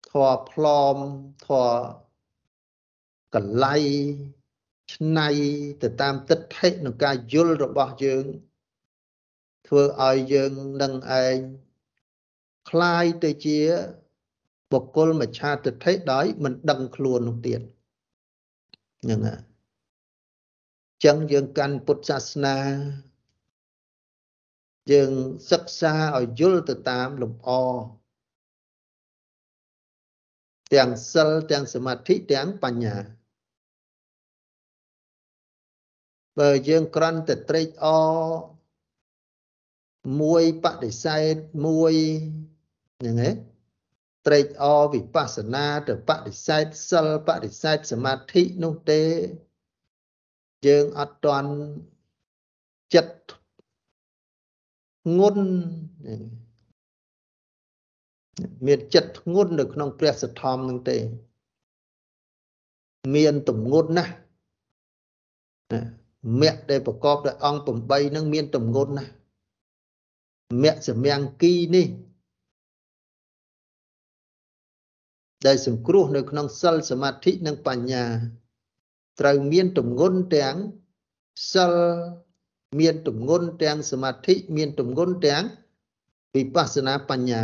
[0.10, 0.98] ធေါ်ផ្លอม
[1.46, 1.76] ធေါ်
[3.34, 3.76] កលៃ
[4.93, 5.29] ឆ្នៃ
[5.83, 8.25] ទៅតាមទិដ្ឋិក្នុងការយល់របស់យើង
[9.67, 10.95] ធ្វើឲ្យយើងនឹង
[11.25, 11.39] ឯង
[12.71, 13.59] คล้ายទៅជា
[14.73, 17.61] បុគ្គលមច្ឆាទិដ្ឋិដោយមិនដឹងខ្លួននោះទៀត
[19.03, 19.41] ហ្នឹងហើយ
[21.05, 22.59] ចឹងយើងកាន់ពុទ្ធសាសនា
[24.93, 25.13] យើង
[25.51, 27.49] សិក្សាឲ្យយល់ទៅតាមលំអ
[30.75, 32.97] ទាំងសិលទាំងសមាធិទាំងបញ្ញា
[36.40, 38.18] បើយើងក្រាន់តែត្រេកអរ
[40.22, 41.94] មួយបដិសេធមួយ
[43.00, 43.36] ហ្នឹងឯង
[44.26, 49.02] ត្រេកអរវិបស្សនាទៅបដិសេធសិលបដិសេធសមាធិនោះទេ
[50.68, 51.52] យើងអត់ទាន់
[52.94, 53.16] ចិត្ត
[55.20, 55.38] ងុន
[58.66, 60.98] មានចិត្តធ្ងន់នៅក្នុងព្រះសទ្ធំនឹងទេ
[63.16, 64.14] មានទំងន់ណាស់
[66.42, 69.12] មគ្គដែលប្រកបដោយអង្គ8នឹងមានទំងន់ណាស់
[70.64, 71.88] មគ្គសម្យ៉ាងគីនេះ
[75.46, 78.04] ដែលសង្គ្រោះនៅក្នុងសិលសមាធិនិងបញ្ញា
[79.20, 80.56] ត្រូវមានទម្ងន់ទាំង
[81.54, 81.74] សិល
[82.80, 85.44] មានទម្ងន់ទាំងសមាធិមានទម្ងន់ទាំង
[86.36, 87.44] វិបស្សនាបញ្ញា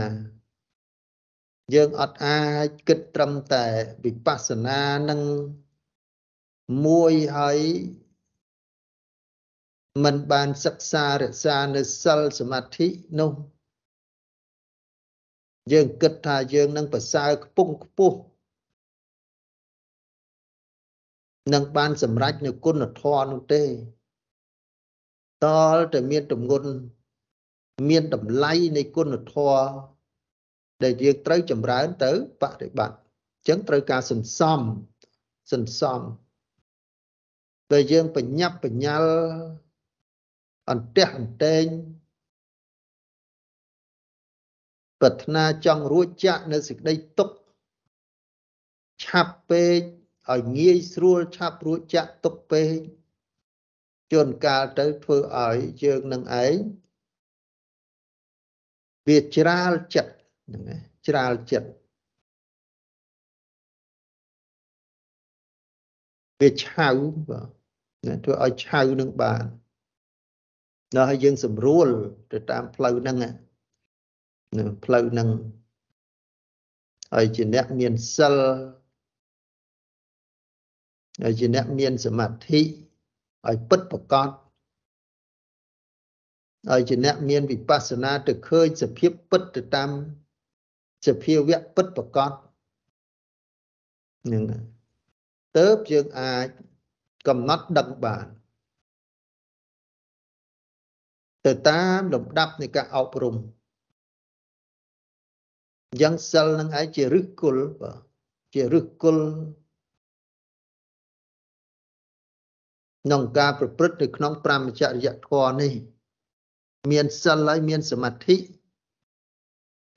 [1.74, 3.66] យើងអត់អាចគិតត្រឹមតែ
[4.06, 5.22] វិបស្សនានឹង
[6.86, 7.60] មួយហើយ
[10.04, 12.88] មិនបានសិក្សារក្សានៅសិលសមាធិ
[13.20, 13.32] នោះ
[15.72, 18.18] យើងគិតថាយើងនឹងប្រសើរខ្ពង់ខ្ពស់
[21.54, 23.64] នឹងបានសម្រេចនៅគុណធម៌នោះទេ
[25.46, 26.70] តលតែមានទម្ងន់
[27.90, 29.62] មានតម្លៃនៃគុណធម៌
[30.84, 34.60] ដែលយើងត្រូវចម្រើនទៅបប្រតិបត្តិអញ្ចឹងត្រូវការសន្សំ
[35.52, 36.00] សន្សំ
[37.72, 39.12] តែយើងបញ្ញាប់បញ្ញាល់
[40.70, 41.66] អន្តះអន្តែង
[45.00, 47.36] ប្រាថ្នាចង់រួចចាក់នៅសេចក្តីទុក្ខ
[49.04, 49.82] ឆាប់ពេក
[50.32, 52.76] ឲ្យងាយស្រួលឆាប់រួចចាក់ទុក្ខពេក
[54.12, 56.56] ជួនកាលទៅធ្វើឲ្យយើងនឹងឯង
[59.08, 60.14] វាច្រាលចិត្ត
[60.46, 61.70] ហ្នឹងឯងច្រាលចិត្ត
[66.40, 66.90] វាឆៅ
[67.30, 69.44] បាទធ្វើឲ្យឆៅនឹងបាន
[70.96, 71.88] ដល់ឲ្យយើងស្រួល
[72.32, 73.18] ទៅតាមផ្លូវហ្នឹង
[74.58, 75.30] នឹងផ្លូវនឹង
[77.14, 78.36] ហើយជាអ្នកមានសិល
[81.24, 84.30] ហើយជាអ្នកមានសមាធិឲ្យពិតប្រកប
[86.70, 89.90] ហើយជាអ្នកមានវិបស្សនាទៅឃើញសភាពពិតទៅតាម
[91.08, 92.32] សភាវៈពិតប្រកប
[94.32, 94.44] នឹង
[95.58, 96.48] ទៅយើងអាច
[97.28, 98.26] កំណត់ដឹងបាន
[101.46, 103.36] ទៅតាមលំដាប់នៃការអប់រំ
[106.02, 107.98] យ៉ាងសិលនឹងឯងជាឫសគល់បាទ
[108.54, 109.26] ជាឫសគល់
[113.04, 115.74] ក្នុងការប្រព្រឹត្តនៅក្នុងប្រមចរិយធម៌នេះ
[116.92, 118.36] មានសិលហើយមានសមាធិ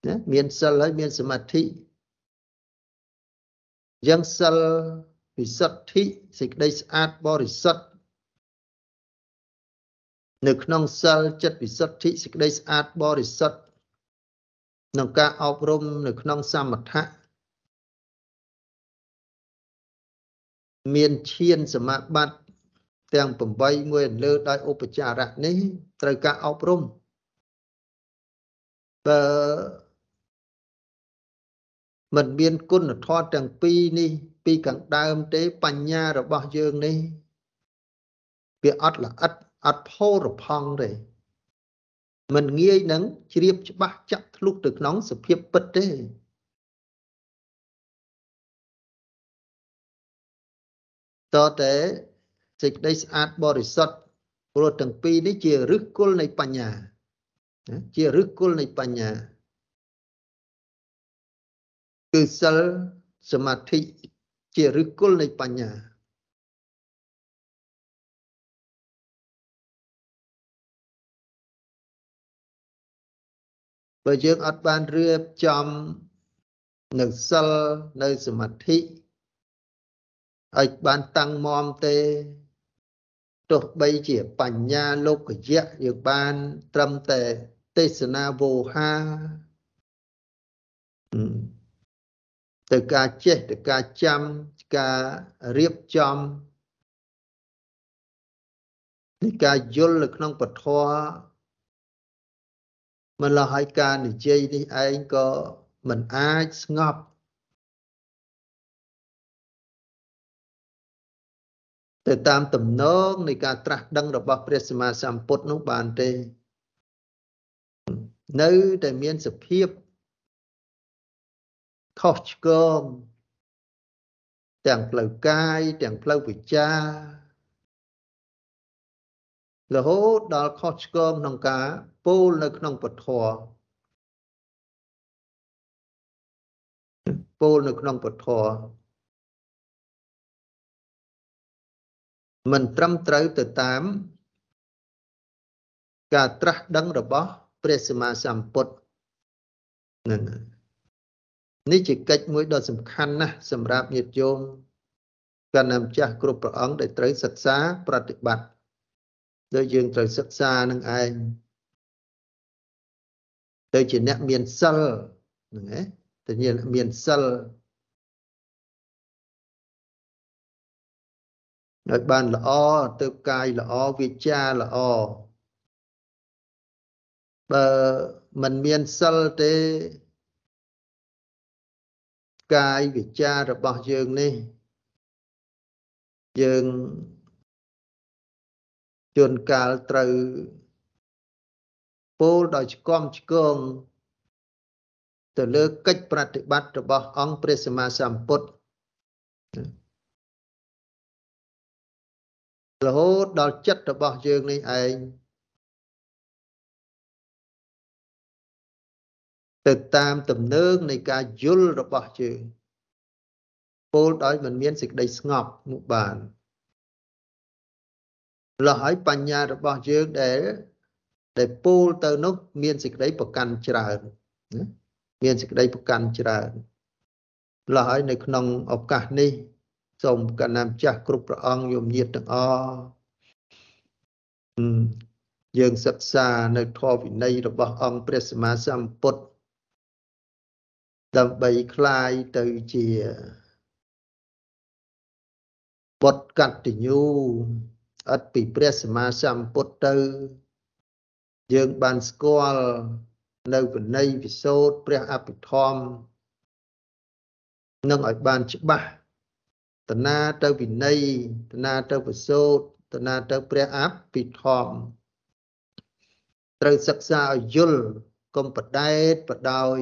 [0.06, 1.62] ណាមានសិលហើយមានសមាធិ
[4.08, 4.56] យ៉ាងសិល
[5.38, 6.02] វិសុទ្ធិ
[6.38, 7.84] សេចក្តីស្អាតបរិសុទ្ធ
[10.46, 13.58] នៅក្នុងសិលចិត្តវិសុទ្ធិសេចក្តីស្អាតបរិសុទ្ធ
[14.92, 17.04] ក្នុងការអប់រំនៅក្នុងសមថៈ
[20.94, 22.36] មានឈានសមាបត្តិ
[23.14, 23.30] ទាំង
[23.60, 25.56] 8មួយលើដោយឧបចារៈនេះ
[26.02, 26.80] ត្រូវការអប់រំ
[29.06, 29.22] បើ
[32.16, 34.10] មិនមានគុណធម៌ទាំងពីរនេះ
[34.44, 36.96] ពីខាងដើមទេបញ្ញារបស់យើងនេះ
[38.62, 39.32] វាអត់ល្អិត
[39.66, 40.90] អត់ផោរផង់ទេ
[42.34, 45.86] มันងាយនឹងជ្រាបច្បាស់ចាក់ធ្លុះទៅក្នុងសភាពពិតទេ
[51.34, 51.74] តតែ
[52.62, 53.96] សេចក្តីស្អាតបរិសុទ្ធ
[54.54, 56.68] ព្រោះទាំងពីរនេះជាឫសគល់នៃបញ្ញា
[57.96, 59.10] ជាឫសគល់នៃបញ្ញា
[62.12, 62.58] គឺសិល
[63.32, 63.78] សមាធិ
[64.56, 65.70] ជាឫសគល់នៃបញ្ញា
[74.04, 75.66] បើយើងអត់បានរៀបចំ
[77.00, 77.48] នៅសិល
[78.02, 78.78] នៅសមាធិ
[80.58, 81.98] ឲ្យបានតាំងមមទេ
[83.50, 86.34] ទោះបីជាបញ្ញាលោកយៈយើងបាន
[86.74, 87.22] ត្រឹមតែ
[87.76, 88.92] ទេសនាវោហា
[92.72, 94.20] ទៅការចេះទៅការចាំ
[94.76, 95.00] ការ
[95.58, 96.16] រៀបចំ
[99.22, 100.64] នៃការយល់នៅក្នុងពធ
[103.22, 105.28] មិនលហើយការនិយាយនេះឯងក៏
[105.88, 107.00] មិនអាចស្ងប់
[112.06, 116.10] ទៅតាមទំនងនៃការត្រាស់ដឹងរបស់ព្រះសម្មាសម្ពុទ្ធនោះបានទេ
[118.42, 119.66] នៅតែមានសភាព
[122.00, 122.48] ខុសឆ្គ
[122.78, 122.80] ង
[124.66, 126.70] ទាំងផ្លូវកាយទាំងផ្លូវវិជ្ជា
[129.72, 131.66] រហូតដល់ខុសឆ្គងក្នុងការ
[132.06, 133.06] ពោលនៅក្នុងពធ
[137.40, 138.26] ពោលនៅក្នុងពធ
[142.52, 143.82] មិនត្រឹមត្រូវទៅតាម
[146.14, 147.28] ការត្រាស់ដឹងរបស់
[147.62, 148.72] ព្រះសម្មាសម្ពុទ្ធ
[150.12, 150.22] នឹង
[151.72, 154.38] នេះជាកិច្ចមួយដ៏សំខាន់ណាស់សម្រាប់ញាតិញោម
[155.54, 157.56] កណ្ដាម្ចាស់គ្រប់ព្រះអង្គដែលត្រូវសិក្សា
[157.88, 158.53] ប្រតិបត្តិ
[159.54, 161.12] ដោយយើងត្រូវសិក្សានឹងឯង
[163.74, 164.78] ទៅជាអ្នកមានសិល
[165.50, 165.86] ហ្នឹងឯង
[166.26, 167.22] ទៅជាមានសិល
[171.90, 172.48] ឲ្យបានល្អ
[173.00, 174.76] ទៅកាយល្អវិចាល្អ
[177.50, 177.66] បើ
[178.42, 179.54] មិនមានសិលទេ
[182.56, 184.32] កាយវិចារបស់យើងនេះ
[186.42, 186.64] យើង
[189.16, 190.12] ជួនកាលត្រូវ
[192.20, 193.56] ពោលដោយឆ្កំឆ្គង
[195.38, 198.46] ទៅលើកិច្ចប្រតិបត្តិរបស់អង្គព្រះសម្មាសម្ពុទ្ធ
[202.86, 204.94] រហូតដល់ចិត្តរបស់យើងនេះឯង
[209.66, 212.40] ទៅតាមទំនើងនៃការយល់របស់យើង
[213.94, 216.16] ពោលដោយមិនមានសេចក្តីស្ងប់នោះបាន
[218.67, 220.39] លះហើយបញ្ញារបស់យើងដែល
[221.37, 223.97] ដែលពោលទៅនោះមានសេចក្តីប្រកាន់ច្រើន
[224.55, 224.63] ណា
[225.23, 226.49] មានសេចក្តីប្រកាន់ច្រើន
[227.75, 229.31] លះហើយនៅក្នុងឱកាសនេះ
[230.03, 232.79] សូមកណ្ណាម្ចាស់គ្រប់ព្រះអង្គយមញាតទាំងអស់
[235.59, 236.27] យើងសិក្សា
[236.57, 239.21] នៅធម៌វិន័យរបស់អង្គព្រះសម្មាសម្ពុទ្ធ
[241.17, 242.85] ដើម្បីคลายទៅជា
[246.01, 247.03] បុត្រកតញ្ញូ
[248.12, 249.94] ឥតពីព្រះសម្មាសម្ពុទ្ធទៅ
[251.54, 252.64] យើងបានស្គាល់
[253.54, 255.80] នៅវិន័យវិសោធព្រះអភិធម្ម
[257.90, 258.88] នឹងឲ្យបានច្បាស់
[259.90, 261.00] តណាទៅវិន័យ
[261.52, 262.58] តណាទៅវិសោធ
[262.94, 263.80] តណាទៅព្រះអ
[264.12, 264.72] ភិធម្ម
[266.62, 267.82] ត្រូវសិក្សាឲ្យយល់
[268.36, 269.78] កុំបដែតបដោយ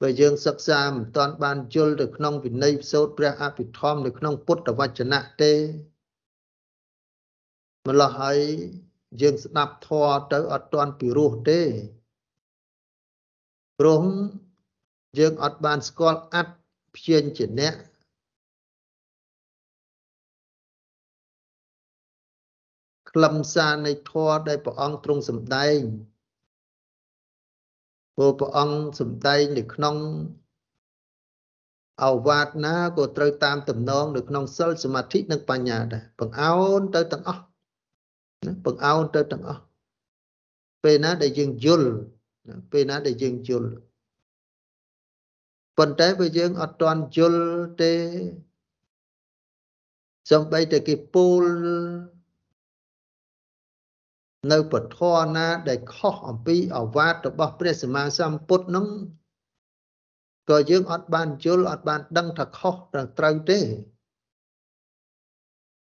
[0.00, 5.52] បើយើងសិក្សាមិនទាន់បានយល់ទៅក្នុងវិន័យផ្សោតព្រះអភិធម្មនៅក្នុងពុទ្ធវចនៈទេ
[7.88, 8.38] ម្ល៉េះហើយ
[9.20, 11.60] យើងស្ដាប់ធម៌ទៅអត់ទាន់ពិរោះទេ
[13.78, 14.04] ព្រម
[15.18, 16.54] យើងអត់បានស្គាល់អត្ត
[16.94, 17.70] ព្យាញ្ជនៈ
[23.10, 25.80] ខ្លឹមសារនៃធម៌ដែលព្រះអង្គទ្រង់សម្ដែង
[28.20, 29.96] ព្រោះព្រះអង្គសំដែងនៅក្នុង
[32.04, 37.42] អវាទណាក៏ត្រូវតាមតំណងនៅក្នុងសិលសមាធិនិងបញ្ញាដែរបង្អោនទៅទាំងអស់
[38.64, 39.62] បង្អោនទៅទាំងអស់
[40.84, 41.90] ពេលណាដែលយើងយល់
[42.72, 43.70] ពេលណាដែលយើងយល់
[45.78, 47.44] ប៉ុន្តែបើយើងអត់ទាន់យល់
[47.80, 47.92] ទេ
[50.30, 51.44] សំបីតែគេពូល
[54.52, 54.98] នៅពធ
[55.36, 58.86] ណា ដែលខុសអំពីអវាទរបស់ព្រះសម្មាសម្ពុទ្ធនឹង
[60.50, 62.74] ក៏យើងអត់បានយល់អត់បានដឹងថាខុស
[63.18, 63.60] ត្រូវទេ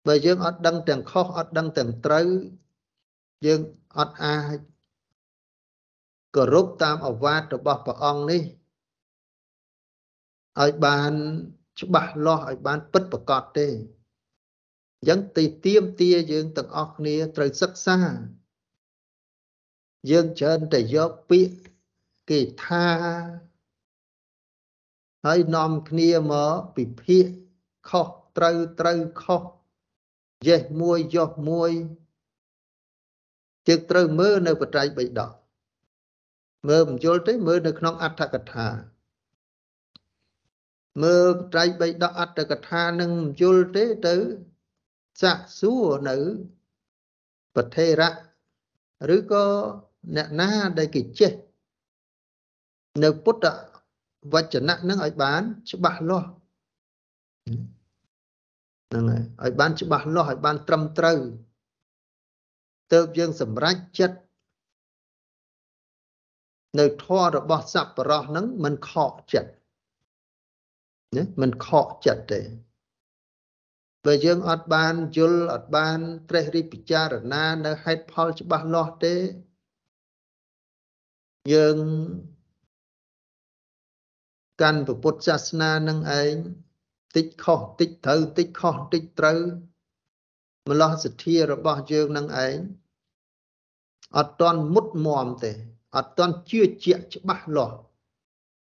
[0.06, 2.26] បើយើងអត់ដឹងទាំងខុសអត់ដឹងទាំងត្រូវ
[3.46, 3.60] យើង
[3.98, 4.58] អត់អាច
[6.36, 8.42] គោរពតាមអវាទរបស់ព្រះអង្គនេះ
[10.60, 11.12] ឲ្យបាន
[11.80, 13.66] ច្បាស់លាស់ឲ្យបានពិតប្រកបទេ
[15.00, 17.98] អញ្ចឹងទីទៀមទាយើងទាំងអស់គ្នាត្រូវសិក្សា
[20.10, 21.56] យើងច្រើនតែយកពាក្យ
[22.30, 22.86] គេថា
[25.24, 27.26] ហើយនាំគ្នាមកពិភាក
[27.88, 29.42] ខុសត្រូវត្រូវខុស
[30.48, 31.70] យេះមួយយោះមួយ
[33.68, 35.30] យើងត្រូវមើលនៅបត្រៃបិដក
[36.68, 38.66] មើលបញ្យល់ទេមើលនៅក្នុងអត្ថកថា
[41.02, 44.16] មើលត្រៃបិដកអត្ថកថានឹងយល់ទេទៅ
[45.20, 46.16] សាក់សួរនៅ
[47.54, 48.10] ប្រធេរៈ
[49.16, 49.44] ឬក៏
[50.16, 51.32] អ្នកណាដែលគេចេះ
[53.04, 53.46] នៅពុទ្ធ
[54.32, 56.28] វចនៈនឹងឲ្យបាន ច្បាស់លាស់
[58.88, 61.18] ហ្នឹងហើយឲ្យបានច្បាស់លាស់ឲ្យបានត្រឹមត្រូវ
[62.92, 64.18] ទើបយើងសម្រេចចិត្ត
[66.78, 69.50] នៅធម៌របស់សប្បុរសហ្នឹងមិនខកចិត្ត
[71.16, 72.40] ណាមិនខកចិត្តទេ
[74.04, 79.14] បើយើងអត់បានយល់អត់បានត្រេះរិះពិចារណានៅហេតុផលច្បាស់លាស់ទេ
[81.52, 81.76] យើង
[84.62, 86.34] កាន់ពុទ្ធសាសនានឹងឯង
[87.16, 89.40] តិចខុសតិចត្រូវតិចខុសតិចត្រូវ
[90.70, 92.56] ម្លោះសទ្ធារបស់យើងនឹងឯង
[94.16, 95.52] អត់តន់មុតមមទេ
[95.96, 97.76] អត់តន់ជឿជាក់ច្បាស់លាស់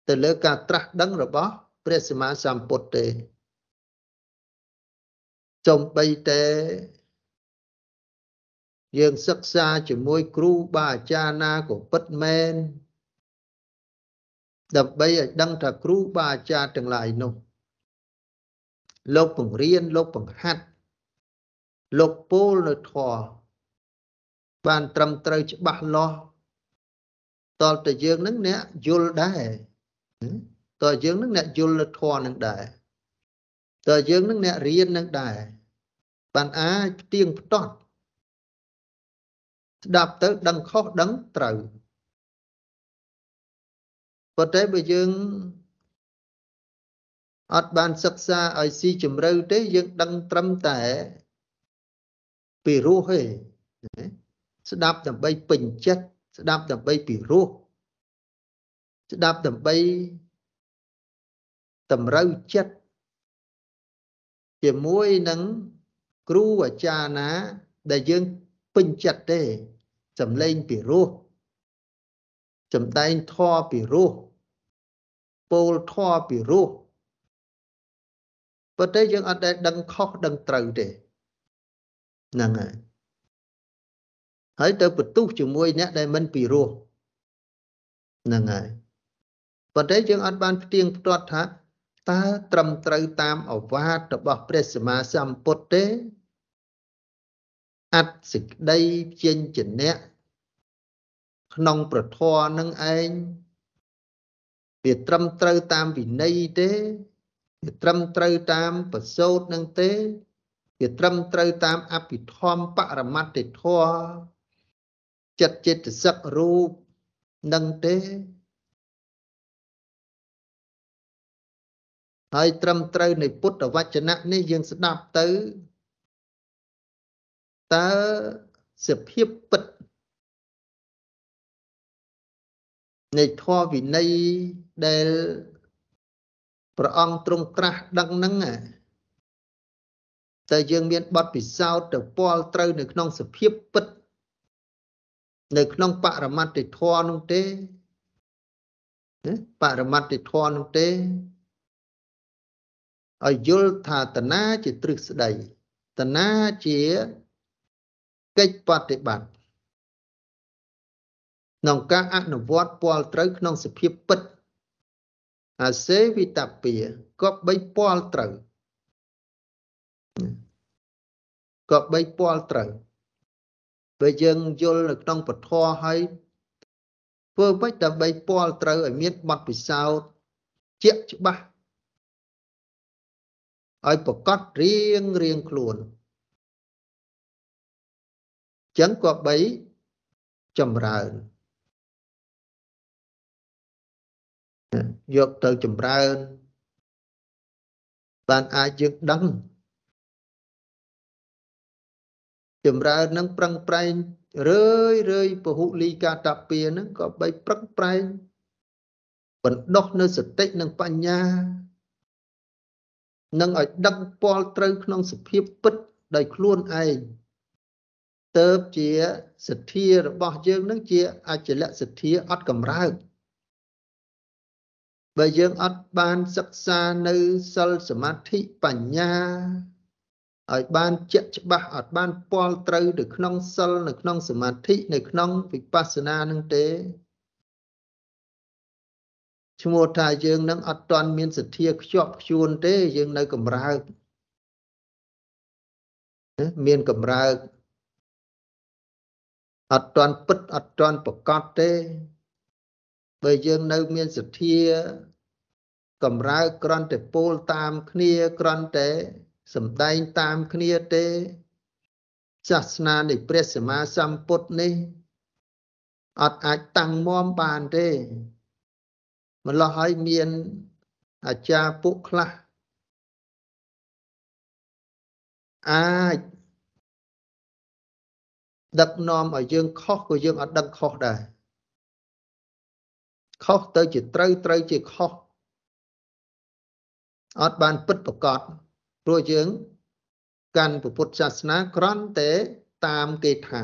[0.07, 1.51] ទៅលើការត្រាស់ដឹងរបស់
[1.85, 3.05] ព្រះសម្មាសម្ពុទ្ធទេ
[5.67, 6.43] ចំបីតែ
[8.99, 12.53] យើងសិក្សាជាមួយគ្រូបាអាចារ្យណាក៏ពិតមែន
[14.77, 17.33] ដើម្បីឲ្យដឹងថាគ្រូបាអាចារ្យទាំងឡាយនោះ
[19.15, 20.63] លោកបង្រៀនលោកបង្ហាត់
[21.99, 23.21] លោកពោលនៅធម៌
[24.67, 26.17] បានត្រឹមត្រូវច្បាស់លាស់
[27.61, 29.49] តលតែយើងនឹងអ្នកយល់ដែរ
[30.83, 32.63] តើយើងនឹងអ្នកយល់នៅធម៌នឹងដែរ
[33.87, 35.35] តើយើងនឹងអ្នករៀននឹងដែរ
[36.35, 37.73] បានអាចផ្ទៀងផ្ទាត់
[39.85, 41.57] ស្ដាប់ទៅដឹងខុសដឹងត្រូវ
[44.37, 45.09] ប៉ុន្តែបើយើង
[47.55, 50.79] អត់បានសិក្សាឲ្យស៊ីជម្រៅទេយើងដឹងត្រឹមតែ
[52.65, 53.21] ពីរោះទេ
[54.71, 56.05] ស្ដាប់ដើម្បីពេញចិត្ត
[56.37, 57.47] ស្ដាប់ដើម្បីពីរោះ
[59.11, 59.75] ស្ដាប់ដើម្បី
[61.91, 62.73] តម្រូវចិត្ត
[64.63, 65.41] ជាមួយនឹង
[66.29, 67.29] គ្រូអាចារ្យណា
[67.91, 68.23] ដែលយើង
[68.75, 69.41] ពេញចិត្តទេ
[70.19, 71.07] សំឡេងពីរោះ
[72.73, 74.11] ចំដែងធម៌ពីរោះ
[75.51, 76.67] ពោលធម៌ពីរោះ
[78.77, 80.87] ប៉ុន្តែយើងអត់ដែលដឹងខុសដឹងត្រូវទេ
[82.33, 82.73] ហ្នឹងហើយ
[84.59, 86.67] ហើយទៅបន្ទុះជាមួយអ្នកដែលមិនពីរោះ
[88.25, 88.67] ហ្នឹងហើយ
[89.75, 91.41] ប៉ុន្តែយើងអត់បានផ្ទៀងផ្ទាត់ថា
[92.09, 95.83] តើត្រឹមត្រូវតាមអវាទរបស់ព្រះសម្មាសម្ពុទ្ធទេ
[97.95, 98.79] អត្តសេចក្តី
[99.21, 99.93] ជាញ្ជនៈ
[101.55, 103.09] ក្នុងប្រធរនឹងឯង
[104.85, 106.71] វាត្រឹមត្រូវតាមវិន័យទេ
[107.63, 109.91] វាត្រឹមត្រូវតាមប្រសូតនឹងទេ
[110.79, 113.93] វាត្រឹមត្រូវតាមអភិធម្មបរមត្តធម៌
[115.41, 116.69] ចិត្តចិត្តសឹករូប
[117.53, 117.95] នឹងទេ
[122.35, 125.27] ហើយត្រឹមត្រូវនៃពុទ្ធវចនៈនេះយើងស្ដាប់ទៅ
[127.73, 127.89] តើ
[128.87, 129.63] សភាពពិត
[133.19, 134.09] នៃធម៌វិន័យ
[134.85, 135.07] ដែល
[136.77, 138.33] ព្រះអង្គទ្រង់ត្រាស់ដឹងហ្នឹង
[140.51, 143.85] តែយើងមានបទពិសោធន៍ទៅពាល់ត្រូវនៅក្នុងសភាពពិត
[145.57, 147.41] នៅក្នុងបរមត្តធម៌នោះទេ
[149.61, 150.87] បរមត្តធម៌នោះទេ
[153.27, 155.29] ឲ្យយល់ថាតណាជាទ្រឹស្ដី
[155.99, 156.29] តណា
[156.65, 156.79] ជា
[158.37, 159.27] កិច្ចបប្រតិបត្តិ
[161.61, 164.19] ក្នុងការអនុវត្តពលត្រូវក្នុងសភាពពិត
[165.61, 166.75] អាសេវិតពា
[167.21, 168.31] ក៏បីពលត្រូវ
[171.71, 172.69] ក៏បីពលត្រូវ
[173.99, 175.49] បើយើងយល់នៅក្នុងពធ
[175.83, 175.99] ហើយ
[177.33, 180.05] ធ្វើម៉េចដើម្បីពលត្រូវឲ្យមានបទពិសោធន៍
[180.83, 181.41] ជាក់ច្បាស់
[183.87, 185.75] ឲ្យប្រកាសរៀងរៀងខ្លួន
[188.79, 189.35] ចឹងក៏បី
[190.59, 191.09] ចម្រើន
[195.15, 196.15] យកទៅចម្រើន
[198.29, 199.23] បានអាចយើងដឹង
[202.65, 203.93] ចម្រើននឹងប្រឹងប្រែង
[204.47, 208.01] រឿយរឿយពហុលីកាតពានឹងក៏បីប្រឹងប្រែង
[209.43, 211.21] បណ្ដោះនៅសតិនិងបញ្ញា
[213.39, 215.75] នឹងឲ្យដឹកពលត្រូវក្នុងសភាពពិត
[216.15, 216.97] ដោយខ្លួនឯង
[218.39, 218.89] ទៅជា
[219.47, 222.91] សទ្ធារបស់យើងនឹងជាអចលសទ្ធាអត់កម្រើក
[225.17, 227.15] បើយើងអត់បានសិក្សានៅ
[227.55, 229.13] សិលសមាធិបញ្ញា
[230.53, 236.65] ឲ្យបានជាក់ច្បាស់អត់បានពាល់ត្រូវទៅក្នុងសិលនៅក្នុងសមាធិនៅក្នុងវិបស្សនានឹងទេ
[239.61, 243.79] ឈ្មោះថាយើងនឹងអត់ទាន់មានសទ្ធាខ្ជាប់ខ្ជួនទេ យើងនៅកម្រើក
[246.65, 247.35] មានកម្រើក
[249.73, 251.71] អត់ទាន់ពិតអត់ទាន់ប្រកបទេ
[253.23, 254.59] បើយើងនៅមានសទ្ធា
[256.03, 258.89] កម្រើកគ្រាន់តែពោលតាមគ្នាគ្រាន់តែ
[259.55, 261.05] សំដែងតាមគ្នាទេ
[262.49, 264.73] សាសនានៃព្រះសម្មាសម្ពុទ្ធនេះ
[266.21, 267.87] អត់អាចតាំងមមបានទេ
[269.47, 270.29] ម្ល៉េះហើយមាន
[271.27, 272.29] អាចារ្យពួកខ្លះ
[275.69, 276.17] អាច
[278.79, 281.19] ដឹកនាំឲ្យយើងខុសក៏យើងអត់ដឹងខុសដែរ
[283.45, 285.11] ខុសទៅជាត្រូវត្រូវជាខុស
[287.41, 288.41] អត់បានពិតប្រកប
[289.05, 289.47] ព្រោះយើង
[290.57, 292.31] កាន់ពុទ្ធសាសនាគ្រាន់តែ
[292.87, 293.63] តាមគេថា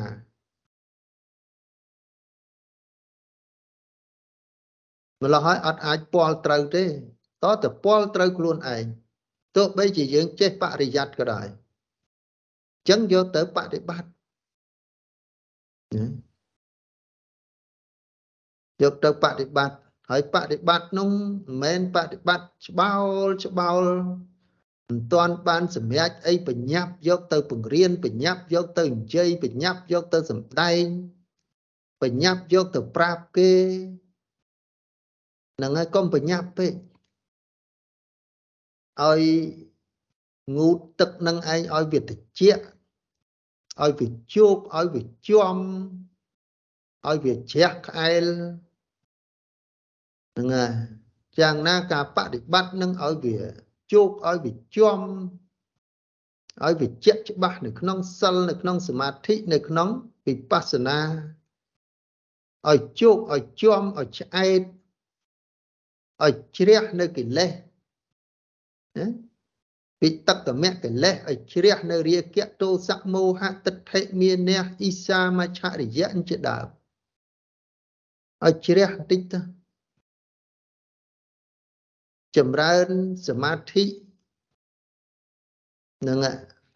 [5.22, 6.84] ម្ល៉េះហើយអត់អាចពាល់ត្រូវទេ
[7.44, 8.84] តតែពាល់ត្រូវខ្លួនឯង
[9.56, 14.08] ទោះបីជាយើងចេះបរិយ័តក៏ដោយអញ្ចឹងយកទៅបប្រតិបត្តិ
[18.82, 19.76] យកទៅបប្រតិបត្តិ
[20.10, 22.92] ហើយបប្រតិបត្តិនោះមិនមែនបប្រតិបត្តិច្បោ
[23.24, 23.82] លច្បោល
[24.88, 30.84] មិនទាន់បានសម្រេចអីបញ្ញាប់យកទៅបង្រៀនបញ្ញាប់យកទៅនិយាយបញ្ញាប់យកទៅសម្ដែង
[32.02, 33.52] បញ្ញាប់យកទៅប្រាប់គេ
[35.58, 36.72] ហ្នឹងហើយកុំបញ្ញាប់ពេក
[39.02, 39.22] ឲ្យ
[40.56, 42.64] ងូតទឹកនឹងឯងឲ្យវាត្រជាក់
[43.82, 45.56] ឲ្យវាជោកឲ្យវាជាំ
[47.06, 48.24] ឲ្យវាជ្រះក្អែល
[50.32, 50.72] ហ្នឹងហើយ
[51.38, 53.38] យ៉ាងណាការបដិបត្តិនឹងឲ្យវា
[53.92, 55.00] ជោកឲ្យវាជាំ
[56.64, 59.88] ឲ្យវាជាក់ច្បាស់នៅក្នុងសិលនៅក្នុងសមាធិនៅក្នុង
[60.26, 60.98] វិបស្សនា
[62.68, 64.62] ឲ្យជោកឲ្យជាំឲ្យឆ្អែត
[66.24, 67.50] ឲ្យជ្រះនៅកិលេស
[68.96, 69.06] ណា
[70.02, 76.66] វិតកមៈកិលេសឲ្យជ្រះនៅរាគៈទោសៈមោហៈទិដ្ឋិមានះអ៊ីសាមច្ឆរិយៈជាដើម
[78.44, 79.40] ឲ្យជ្រះបន្តិចទៅ
[82.36, 82.88] ចម្រើន
[83.28, 83.84] សមាធិ
[86.08, 86.18] នឹង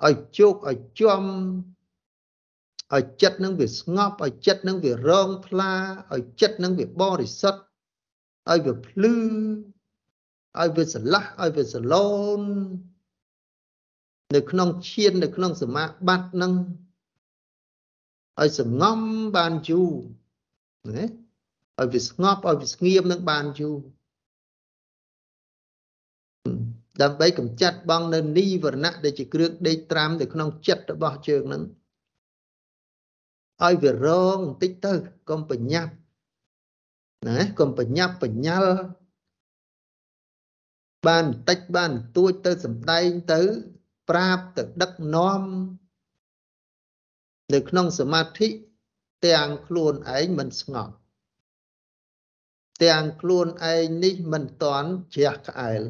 [0.06, 1.22] ឲ្យជោគឲ្យជាំ
[2.94, 5.72] ឲ្យចិត្តនឹងវាស្ងប់ឲ្យចិត្តនឹងវារងថ្លា
[6.14, 7.62] ឲ្យចិត្តនឹងវាបរិសុទ្ធ
[8.50, 9.14] ឲ្យវាភ្លឺ
[10.60, 12.42] ឲ្យវាស្រឡះឲ្យវាសឡូន
[14.34, 16.52] នៅក្នុងឈាននៅក្នុងសមាបត្តិនឹង
[18.40, 18.98] ឲ្យសងំ
[19.36, 19.92] បានយូរ
[20.96, 21.04] ណា
[21.78, 23.76] ឲ្យវាស្ងប់ឲ្យវាស្ងៀមនឹងបានយូរ
[27.02, 31.62] ដើម្បីកម្ចាត់បងនៅនីវរណៈដែលជាគ្រឿងដេកត្រាំនៅក្នុងចិត្តរបស់ជើងនឹង
[33.64, 34.92] ឲ្យវារងបន្តិចទៅ
[35.30, 35.92] កុំបញ្ញាប់
[37.26, 38.74] ណាកុំបញ្ញាប់បញ្ញាល់
[41.06, 43.40] បានបន្តិចបានទួចទៅសំដែងទៅ
[44.10, 45.42] ប្រាប់ទៅដឹកនាំ
[47.52, 48.48] នៅក្នុងសមាធិ
[49.26, 50.94] ទាំងខ្លួនឯងមិនស្ងប់
[52.84, 55.80] ទាំងខ្លួនឯងនេះមិនតន់ជ្រះក្អែល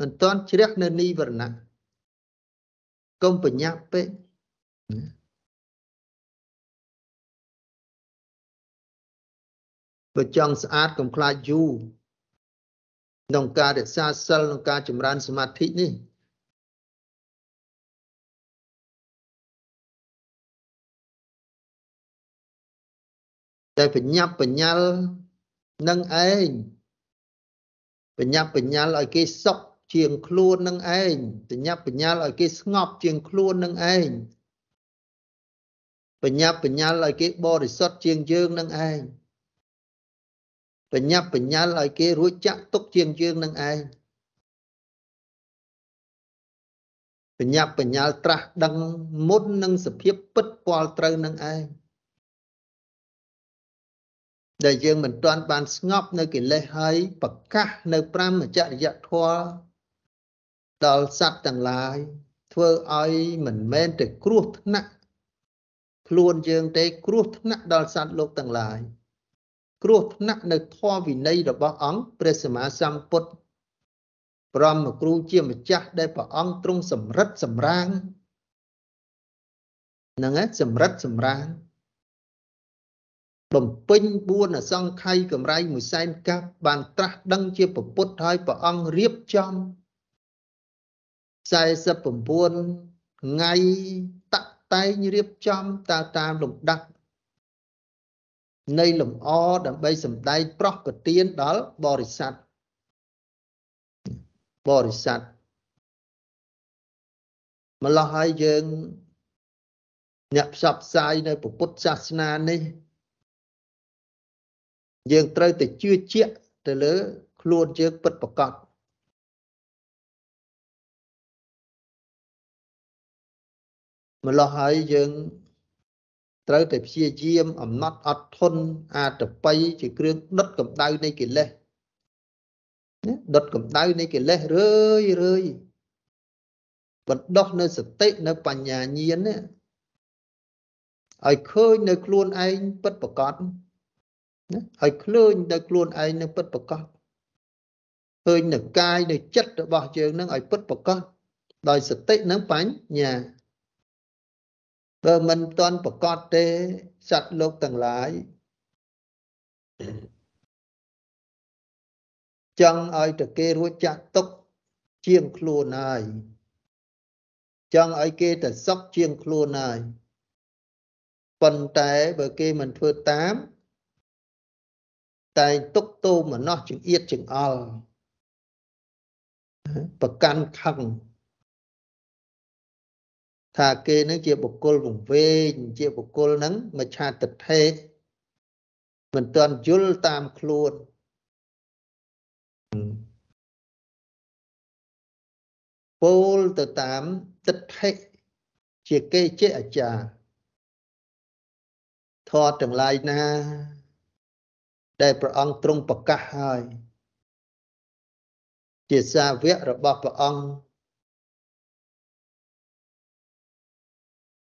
[0.00, 1.50] មិនតន់ជ្រះនៅនីវរណៈ
[3.22, 4.06] កុំបញ្ញាប់ពេក
[10.20, 11.72] បើចង់ស្អាតកុំខ្លាចយូរ
[13.28, 15.92] ក្នុងការរក្សាសិលក្នុងការចម្រើនសមាធិនេះ
[23.78, 24.86] តែបញ្ញាប់បញ្ញាល់
[25.88, 26.48] នឹងឯង
[28.18, 29.58] បញ្ញាប់បញ្ញាល់ឲ្យគេសុខ
[29.94, 31.16] ជាងខ្លួននឹងឯង
[31.50, 34.08] បញ្ញាប់បញ្ញាល់ឲ្យគេស្ងប់ជាងខ្លួននឹងឯង
[36.22, 39.00] បញ្ញាប់បញ្ញាល់ឲ្យគេបរិសុទ្ធជាងយើងនឹងឯង
[40.92, 43.78] បញ្ញាប់បញ្ញាល់ឲ្យគេរួចចាក់ទុកជាងយើងនឹងឯង
[47.38, 48.74] បញ្ញាប់បញ្ញាល់ត្រាស់ដឹង
[49.28, 51.62] មុននឹងសភាពពិតពាល់ត្រូវនឹងឯង
[54.64, 59.34] ដែលយើងមិនទាន់បានស្ងប់នៅកិលេសហើយប្រកាសនៅ5អចរិយធម៌
[60.84, 61.96] ដល់សត្វទាំងឡាយ
[62.52, 62.68] ធ្វើ
[63.00, 63.12] ឲ្យ
[63.46, 64.90] មិនមែនតែគ្រោះថ្នាក់
[66.08, 68.78] ខ្លួនយើងទេគ្រោះថ្នាក់ដល់សត្វលោកទាំងឡាយ
[69.84, 73.30] គ្រោះថ្នាក់នៅធម៌វិន័យរបស់អង្គព្រះសម្មាសម្ពុទ្ធ
[74.54, 77.86] ព្រមគ្រូជាម្ចាស់ដែលព្រះអង្គទ្រង់សម្រិតសម្រាង
[80.16, 81.44] ហ្នឹងឯងសម្រិតសម្រាង
[83.54, 89.52] បំពេញ4អសង្ខ័យកម្រៃមួយសែនកាប់បានត្រាស់ដឹងជាពុទ្ធហើយព្រះអង្គរៀបចំ
[91.50, 93.54] 49ថ្ងៃ
[94.34, 96.86] តាក់តែងរៀបចំតើតាមលំដាប់
[98.78, 99.28] នៃលំអ
[99.66, 102.32] ដើម្បីសម្ដែងប្រោះប្រទានដល់បរិស័ទ
[104.68, 105.20] បរិស័ទ
[107.84, 108.64] ម្ល៉េះហើយយើង
[110.36, 112.60] អ្នកផ្សព្វផ្សាយនៅពុទ្ធសាសនានេះ
[115.12, 116.34] យើងត្រូវតែជឿជាក់
[116.66, 116.94] ទៅលើ
[117.42, 118.52] ខ្លួនយើងពិតប្រាកដ
[124.26, 125.10] ម្ល៉េះហើយយើង
[126.50, 128.62] ត្រូវតែព្យាយាមអំណត់អត់ធន់
[128.96, 131.48] អាតបិជាគ្រឿងដុតកម្ដៅនៃកិលេស
[133.06, 135.42] ណាដុតកម្ដៅនៃកិលេសរឿយរឿយ
[137.08, 139.36] បណ្ដោះនៅសតិនៅបញ្ញាញាណណា
[141.26, 143.34] ឲ្យឃើញនៅខ្លួនឯងពិតប្រកប
[144.52, 146.84] ណាឲ្យឃើញនៅខ្លួនឯងនៅពិតប្រកប
[148.26, 151.00] ឃើញនៅកាយនៅចិត្តរបស់យើងនឹងឲ្យពិតប្រកប
[151.68, 153.12] ដោយសតិនិងបញ្ញា
[155.04, 156.46] បើមិនតន់ប្រកបទេ
[157.10, 158.10] សត្វលោកទាំងឡាយ
[162.60, 164.26] ចង់ឲ្យតែគេរួចចាក់ទុក
[165.06, 166.02] ជាងខ្លួនហើយ
[167.74, 169.78] ចង់ឲ្យគេទៅសុខជាងខ្លួនហើយ
[171.42, 173.34] ប៉ុន្តែបើគេមិនធ្វើតាម
[175.38, 177.62] តែទុកទោមនោះចង្អៀតចង្អល់
[180.00, 180.78] ប្រកាន់ខឹង
[183.60, 187.62] ថាគេនឹងជាបុគ្គលវង្វេងជាបុគ្គលនឹងមច្ឆាទិដ្ឋិ
[189.14, 190.72] មិនទាន់យល់តាមខ្លួន
[196.02, 197.02] ពោលទៅតាម
[197.46, 197.90] ទិដ្ឋិ
[198.88, 200.02] ជាគេជាអាចារ្យ
[202.30, 203.22] ធម៌ទាំងឡាយណា
[205.02, 206.60] ដែលព្រះអង្គទ្រង់ប្រកាសហើយ
[208.90, 210.69] ជាសាវករបស់ព្រះអង្គ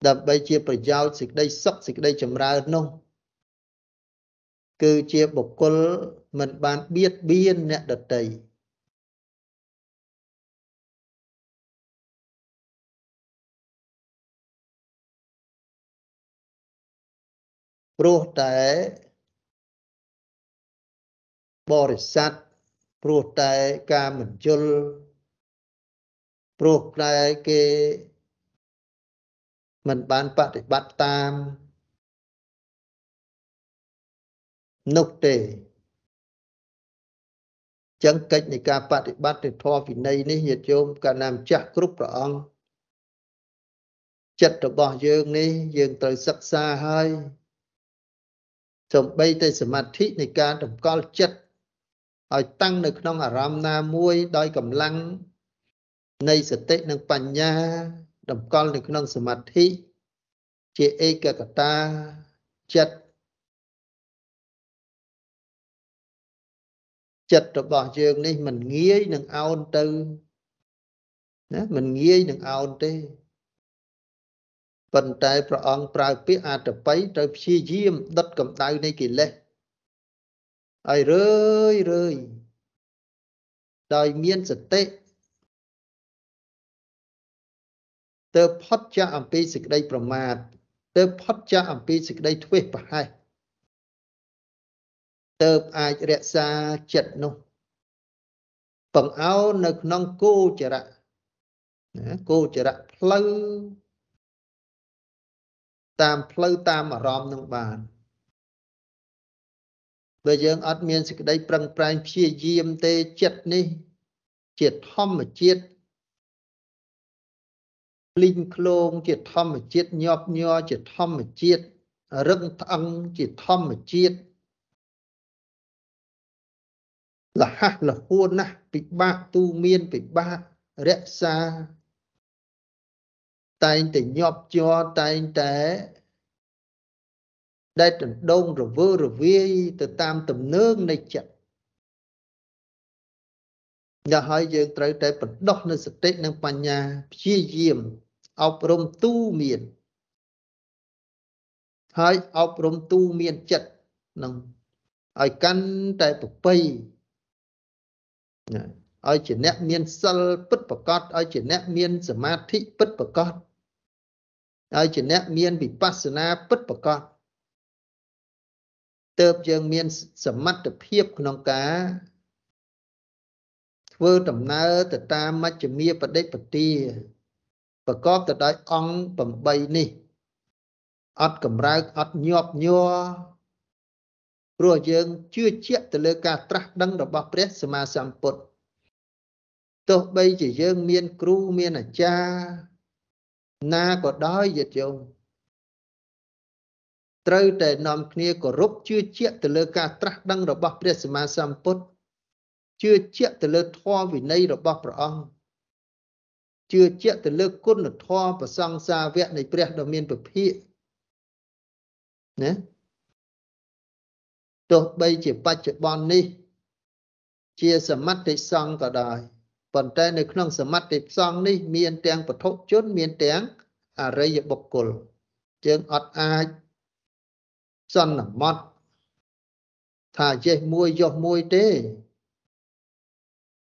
[0.07, 2.85] ដើម្បីជាប្រយោជន៍សេចក្តីសុខសេចក្តីចម្រើននោះ
[4.83, 5.75] គឺជាបុគ្គល
[6.39, 8.23] មិនបានបៀតបៀនអ្នកដតី
[17.99, 18.57] ព្រោះតែ
[21.73, 22.33] បរិស័ទ
[23.03, 23.53] ព្រោះតែ
[23.93, 24.73] ការមិនយល់
[26.61, 27.15] ព្រោះតែ
[27.49, 27.63] គេ
[29.89, 31.33] មិនបានបប្រតិបត្តិតាម
[34.97, 35.37] នោះទេ
[38.05, 42.39] ចឹងកិច្ចនៃការបប្រតិបត្តិទៅធម៌វិន័យនេះញាតិញោមកាលណាម្ចាស់គ្រប់ព្រះអង្គ
[44.41, 47.09] ចិត្តរបស់យើងនេះយើងត្រូវសិក្សាហើយ
[48.95, 51.37] សំបីតែសមាធិនៃការតម្កល់ចិត្ត
[52.35, 54.97] ឲ្យតាំងនៅក្នុងអារម្មណ៍ណាមួយដោយកម្លាំង
[56.29, 57.53] នៃសតិនិងបញ្ញា
[58.31, 59.67] តម្កល់នៅក្នុងសមាធិ
[60.79, 61.75] ជាឯកកតា
[62.75, 62.95] ចិត្ត
[67.33, 69.85] ចិត្តរបស់យើងនេះមិនងាយនឹងអោនទៅ
[71.55, 72.93] ណាមិនងាយនឹងអោនទេ
[74.95, 79.31] ប៉ុន្តែព្រះអង្គប្រើពាក្យអតបិត្រូវព្យាយាមដុតកម្ដៅនៃកិលេស
[80.91, 81.31] ឲ្យរឿ
[81.73, 82.15] យរឿយ
[83.95, 84.83] ដោយមានសតិ
[88.37, 90.37] ទៅផុតចាកអំពីសេចក្តីប្រមាទ
[90.97, 93.07] ទៅផុតចាកអំពីសេចក្តីធ្វេសប្រហែស
[95.43, 96.49] ទៅអាចរក្សា
[96.95, 97.33] ចិត្តនោះ
[98.95, 100.83] បង្អោននៅក្នុងគោចរៈ
[101.99, 103.29] ណាគោចរៈផ្លូវ
[106.03, 107.79] តាមផ្លូវតាមអារម្មណ៍នឹងបាន
[110.27, 113.65] បើយើងអត់មានសេចក្តីប្រឹងប្រែងព្យាយាមទេចិត្តនេះ
[114.61, 115.63] ជាធម្មជាតិ
[118.21, 121.65] លីងឃ្លោងជាធម្មជាតិញាប់ញ័រជាធម្មជាតិ
[122.29, 122.85] រឹងត្អឹង
[123.19, 124.17] ជាធម្មជាតិ
[127.41, 130.39] លះលហួនណាស់ពិបាកទូមានពិបាក
[130.89, 131.37] រក្សា
[133.65, 135.55] តែងតែញាប់ជ័រតែងតែ
[137.81, 139.51] ដែលដណ្ដងរវើរវាយ
[139.81, 141.32] ទៅតាមទំនើងនៃចិត្ត
[144.11, 146.79] យ៉ាងហើយយើងត្រូវតែបណ្ដោះនៅសតិនិងបញ្ញា
[147.13, 147.79] ព្យាយាម
[148.43, 149.61] អប់រំទូមាន
[151.99, 153.69] ហើយអប់រំទូមានចិត្ត
[154.23, 154.35] នឹង
[155.21, 155.65] ឲ្យកាន់
[156.01, 156.55] តែប្រពៃ
[159.09, 160.19] ឲ្យជាអ្នកមានសិល
[160.51, 163.33] ពិតប្រកបឲ្យជាអ្នកមានសមាធិពិតប្រកប
[164.77, 167.01] ឲ្យជាអ្នកមានវិបស្សនាពិតប្រកប
[169.21, 169.87] ទៅយើងមាន
[170.25, 171.73] សមត្ថភាពក្នុងការ
[174.03, 176.69] ធ្វើដំណើរទៅតាមមជ្ឈមាបដិបទា
[177.87, 179.21] ប្រកបទៅដោយអង្គ
[179.65, 179.89] 8នេះ
[181.23, 182.93] អត់កម្រើកអត់ញាប់ញ័រ
[184.59, 188.41] ព្រោះយើងជឿជាក់ទៅលើការត្រាស់ដឹងរបស់ព្រះសម្មាសម្ពុទ្ធ
[189.89, 192.35] ទោះបីជាយើងមានគ្រូមានអាចារ្យ
[193.75, 194.97] ណាក៏ដោយយត្តយោម
[197.27, 201.92] ត្រូវតែនាំគ្នាគោរពជឿជាក់ទៅលើការត្រាស់ដឹងរបស់ព្រះសម្មាសម្ពុទ្ធ
[202.83, 205.23] ជឿជាក់ទៅលើធម៌វិន័យរបស់ព្រះអង្គ
[206.73, 210.53] ជឿជាក់ទៅលើគុណធម៌ប្រសង្សាវៈនៃព្រះដ៏មានពភាក
[212.43, 212.53] ណា
[214.71, 216.25] ទោះបីជាបច្ចុប្បន្ននេះ
[217.61, 219.19] ជាសមត្ថិសង្ឃក៏ដោយ
[219.75, 223.43] ប៉ុន្តែនៅក្នុងសមត្ថិសង្ឃនេះ មានទាំងពធជនមានទាំង
[224.01, 224.89] អរិយបុគ្គល
[225.67, 226.47] យើងអត់អាច
[227.95, 228.63] សន្មត់
[230.19, 231.67] ថាចេះមួយយកមួយទេ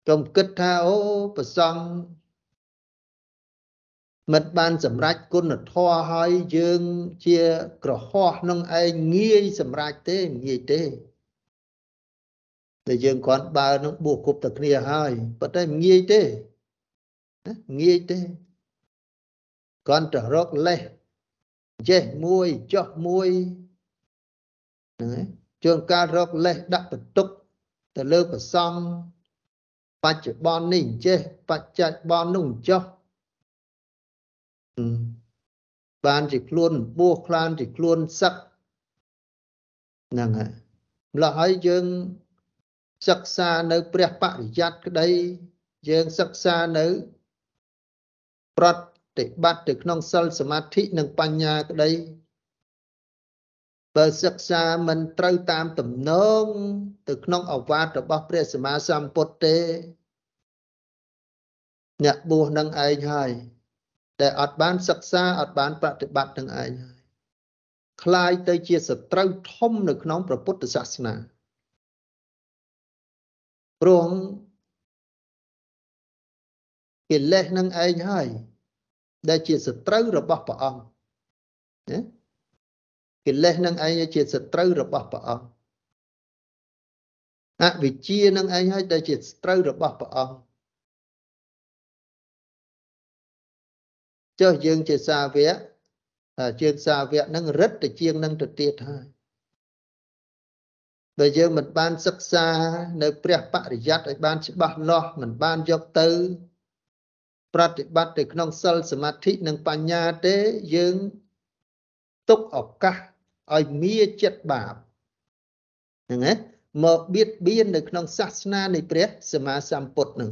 [0.08, 0.98] កុំគិតថាអូ
[1.36, 1.82] ប្រសង់
[4.32, 6.82] មិនបានសម្រេចគុណធម៌ហើយយើង
[7.26, 7.40] ជា
[7.84, 10.82] ក្រហោះនឹងឯងងាយសម្រេចទេងាយទេ
[12.86, 16.20] តែយើងគ្រាន់បើនឹងបួសគប់តែគ្នាហើយប៉ុន្តែងាយទេ
[17.80, 18.18] ងាយទេ
[19.86, 20.80] គ្រាន់តែរកលេះ
[21.90, 23.28] ចេះមួយចោះមួយ
[24.96, 25.26] ហ្នឹងហើយ
[25.64, 27.28] ជួនកាលរកលេសដាក់បន្ទុក
[27.96, 28.80] ទៅលើប្រសង់
[30.04, 31.18] បច្ចុប្បន្ននេះចេះ
[31.50, 32.82] បច្ចុប្បន្ននោះចោះ
[36.06, 38.34] បានជាខ្លួនបួសខ្លានជាខ្លួនសឹក
[40.10, 40.50] ហ្នឹងហើយ
[41.14, 41.84] ម្ល៉េះហើយយើង
[43.08, 45.08] សិក្សានៅព្រះបរិយ័តក្តី
[45.88, 46.86] យើងសិក្សានៅ
[48.58, 51.90] ប្រតិបត្តិទៅក្នុងសិលសមាធិនិងបញ្ញាក្តី
[53.95, 56.11] បើសិក្សាមិនត្រូវតាមទំន
[56.43, 56.45] ង
[57.09, 59.57] ទៅក្នុងអវាទរបស់ព្រះសម្មាសម្ពុទ្ធទេ
[62.03, 63.31] អ្នកបួសនឹងឯងហើយ
[64.21, 66.69] ដែលអត់បានសិក្សាអត់បានប្រតិបត្តិនឹងឯងហើយ
[68.03, 71.13] คล้ายទៅជាសត្រូវធំនៅក្នុងព្រះពុទ្ធសាសនា
[73.81, 74.07] ព្រោះ
[77.11, 78.27] កិលេសនឹងឯងហើយ
[79.29, 80.81] ដែលជាសត្រូវរបស់ព្រះអង្គ
[81.91, 81.99] ណា
[83.26, 85.46] កិលេសនឹងឯងជាសត្រូវរបស់ព្រះអង្គ
[87.62, 90.36] អវិជ្ជានឹងឯងហើយដែលជាសត្រូវរបស់ព្រះអង្គ
[94.40, 95.56] ចុះយើងជាសាវក
[96.60, 99.06] ជាសាវកនឹងរឹតទៅជាងនឹងទៅទៀតហើយ
[101.18, 102.46] បើយើងមិនបានសិក្សា
[103.02, 106.08] នៅព្រះបរិយ័តឲ្យបានច្បាស់លាស់មិនបានយកទៅ
[107.54, 110.36] ប្រតិបត្តិទៅក្នុងសិលសមាធិនិងបញ្ញាទេ
[110.74, 110.96] យើង
[112.28, 112.96] ទុកឱកាស
[113.54, 114.74] ឲ្យមាចិត្តបាប
[116.06, 116.32] ហ្នឹងណា
[116.84, 120.30] មកបៀតបៀននៅក្នុងសាសនានៃព្រះសម្មាសម្ពុទ្ធនឹង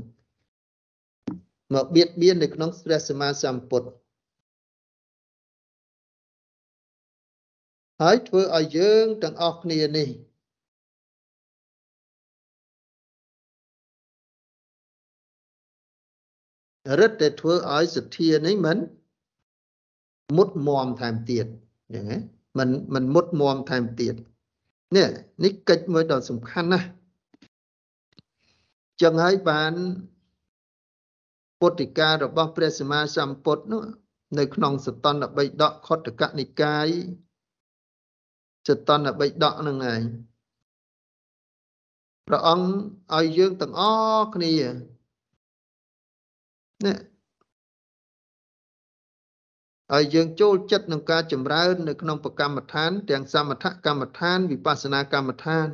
[1.75, 3.89] មកបៀតបៀននៅក្នុងព្រះសម្មាសម្ពុទ្ធ
[8.03, 10.09] ហើយធ្វើឲ្យយើងទាំងអស់គ្នានេះ
[17.01, 18.79] រឹតតែធ្វើឲ្យសទ្ធានេះមិន
[20.37, 21.47] មុតមមថែមទៀត
[21.91, 24.15] អញ្ចឹងណា មិនមិនមុតមមថែមទៀត
[24.97, 25.09] នេះ
[25.45, 26.89] នេះកិច្ចមួយដ៏សំខាន់ណាស់
[29.03, 29.73] ចឹងហើយបាន
[31.61, 33.83] ពុទ្ធិការបស់ព្រះសម្មាសម្ពុទ្ធនោះ
[34.39, 36.89] នៅក្នុងសតនបិដកខុទ្ទកនិកាយ
[38.69, 40.03] សតនបិដកនឹងឯង
[42.27, 43.83] ព្រះអង្គឲ្យយើងទាំងអ
[44.17, 44.55] ស់គ្នា
[46.85, 46.97] នេះ
[49.93, 55.69] ហើយយើងចូលចិត្តនឹងការចម្រើន នៅក្នុងប្រកម្មដ្ឋាន ទាំងសមថកម្មដ្ឋាន វិបស្សនាកម្មដ្ឋាន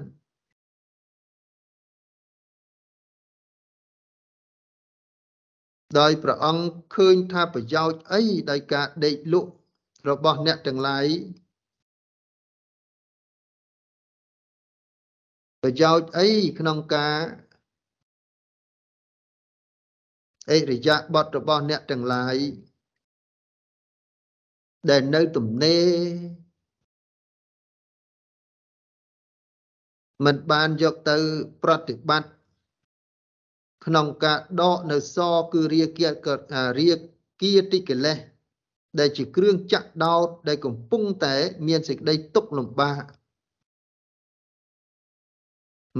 [5.98, 6.64] ដោយព្រះអង្គ
[6.96, 9.50] ឃើញថាប្រយោជន៍អីដោយការដេកលក់
[10.08, 11.06] របស់អ្នកទាំងឡាយ
[15.62, 17.18] ប្រយោជន៍អីក្នុងការ
[20.50, 22.36] អរិយាបទរបស់អ្នកទាំងឡាយ
[24.88, 25.88] ដែលនៅទំនេរ
[30.24, 31.16] មិនបានយកទៅ
[31.62, 32.30] ប្រតិបត្តិ
[33.86, 35.18] ក្នុងការដកនៅស
[35.52, 36.08] គឺរាគា
[36.78, 36.92] រា
[37.42, 38.18] គាតិកិលេស
[38.98, 41.34] ដែលជាគ្រឿងចាក់ដោតដែលកំពុងតែ
[41.66, 43.02] មានសេចក្តីទុក្ខលំបាក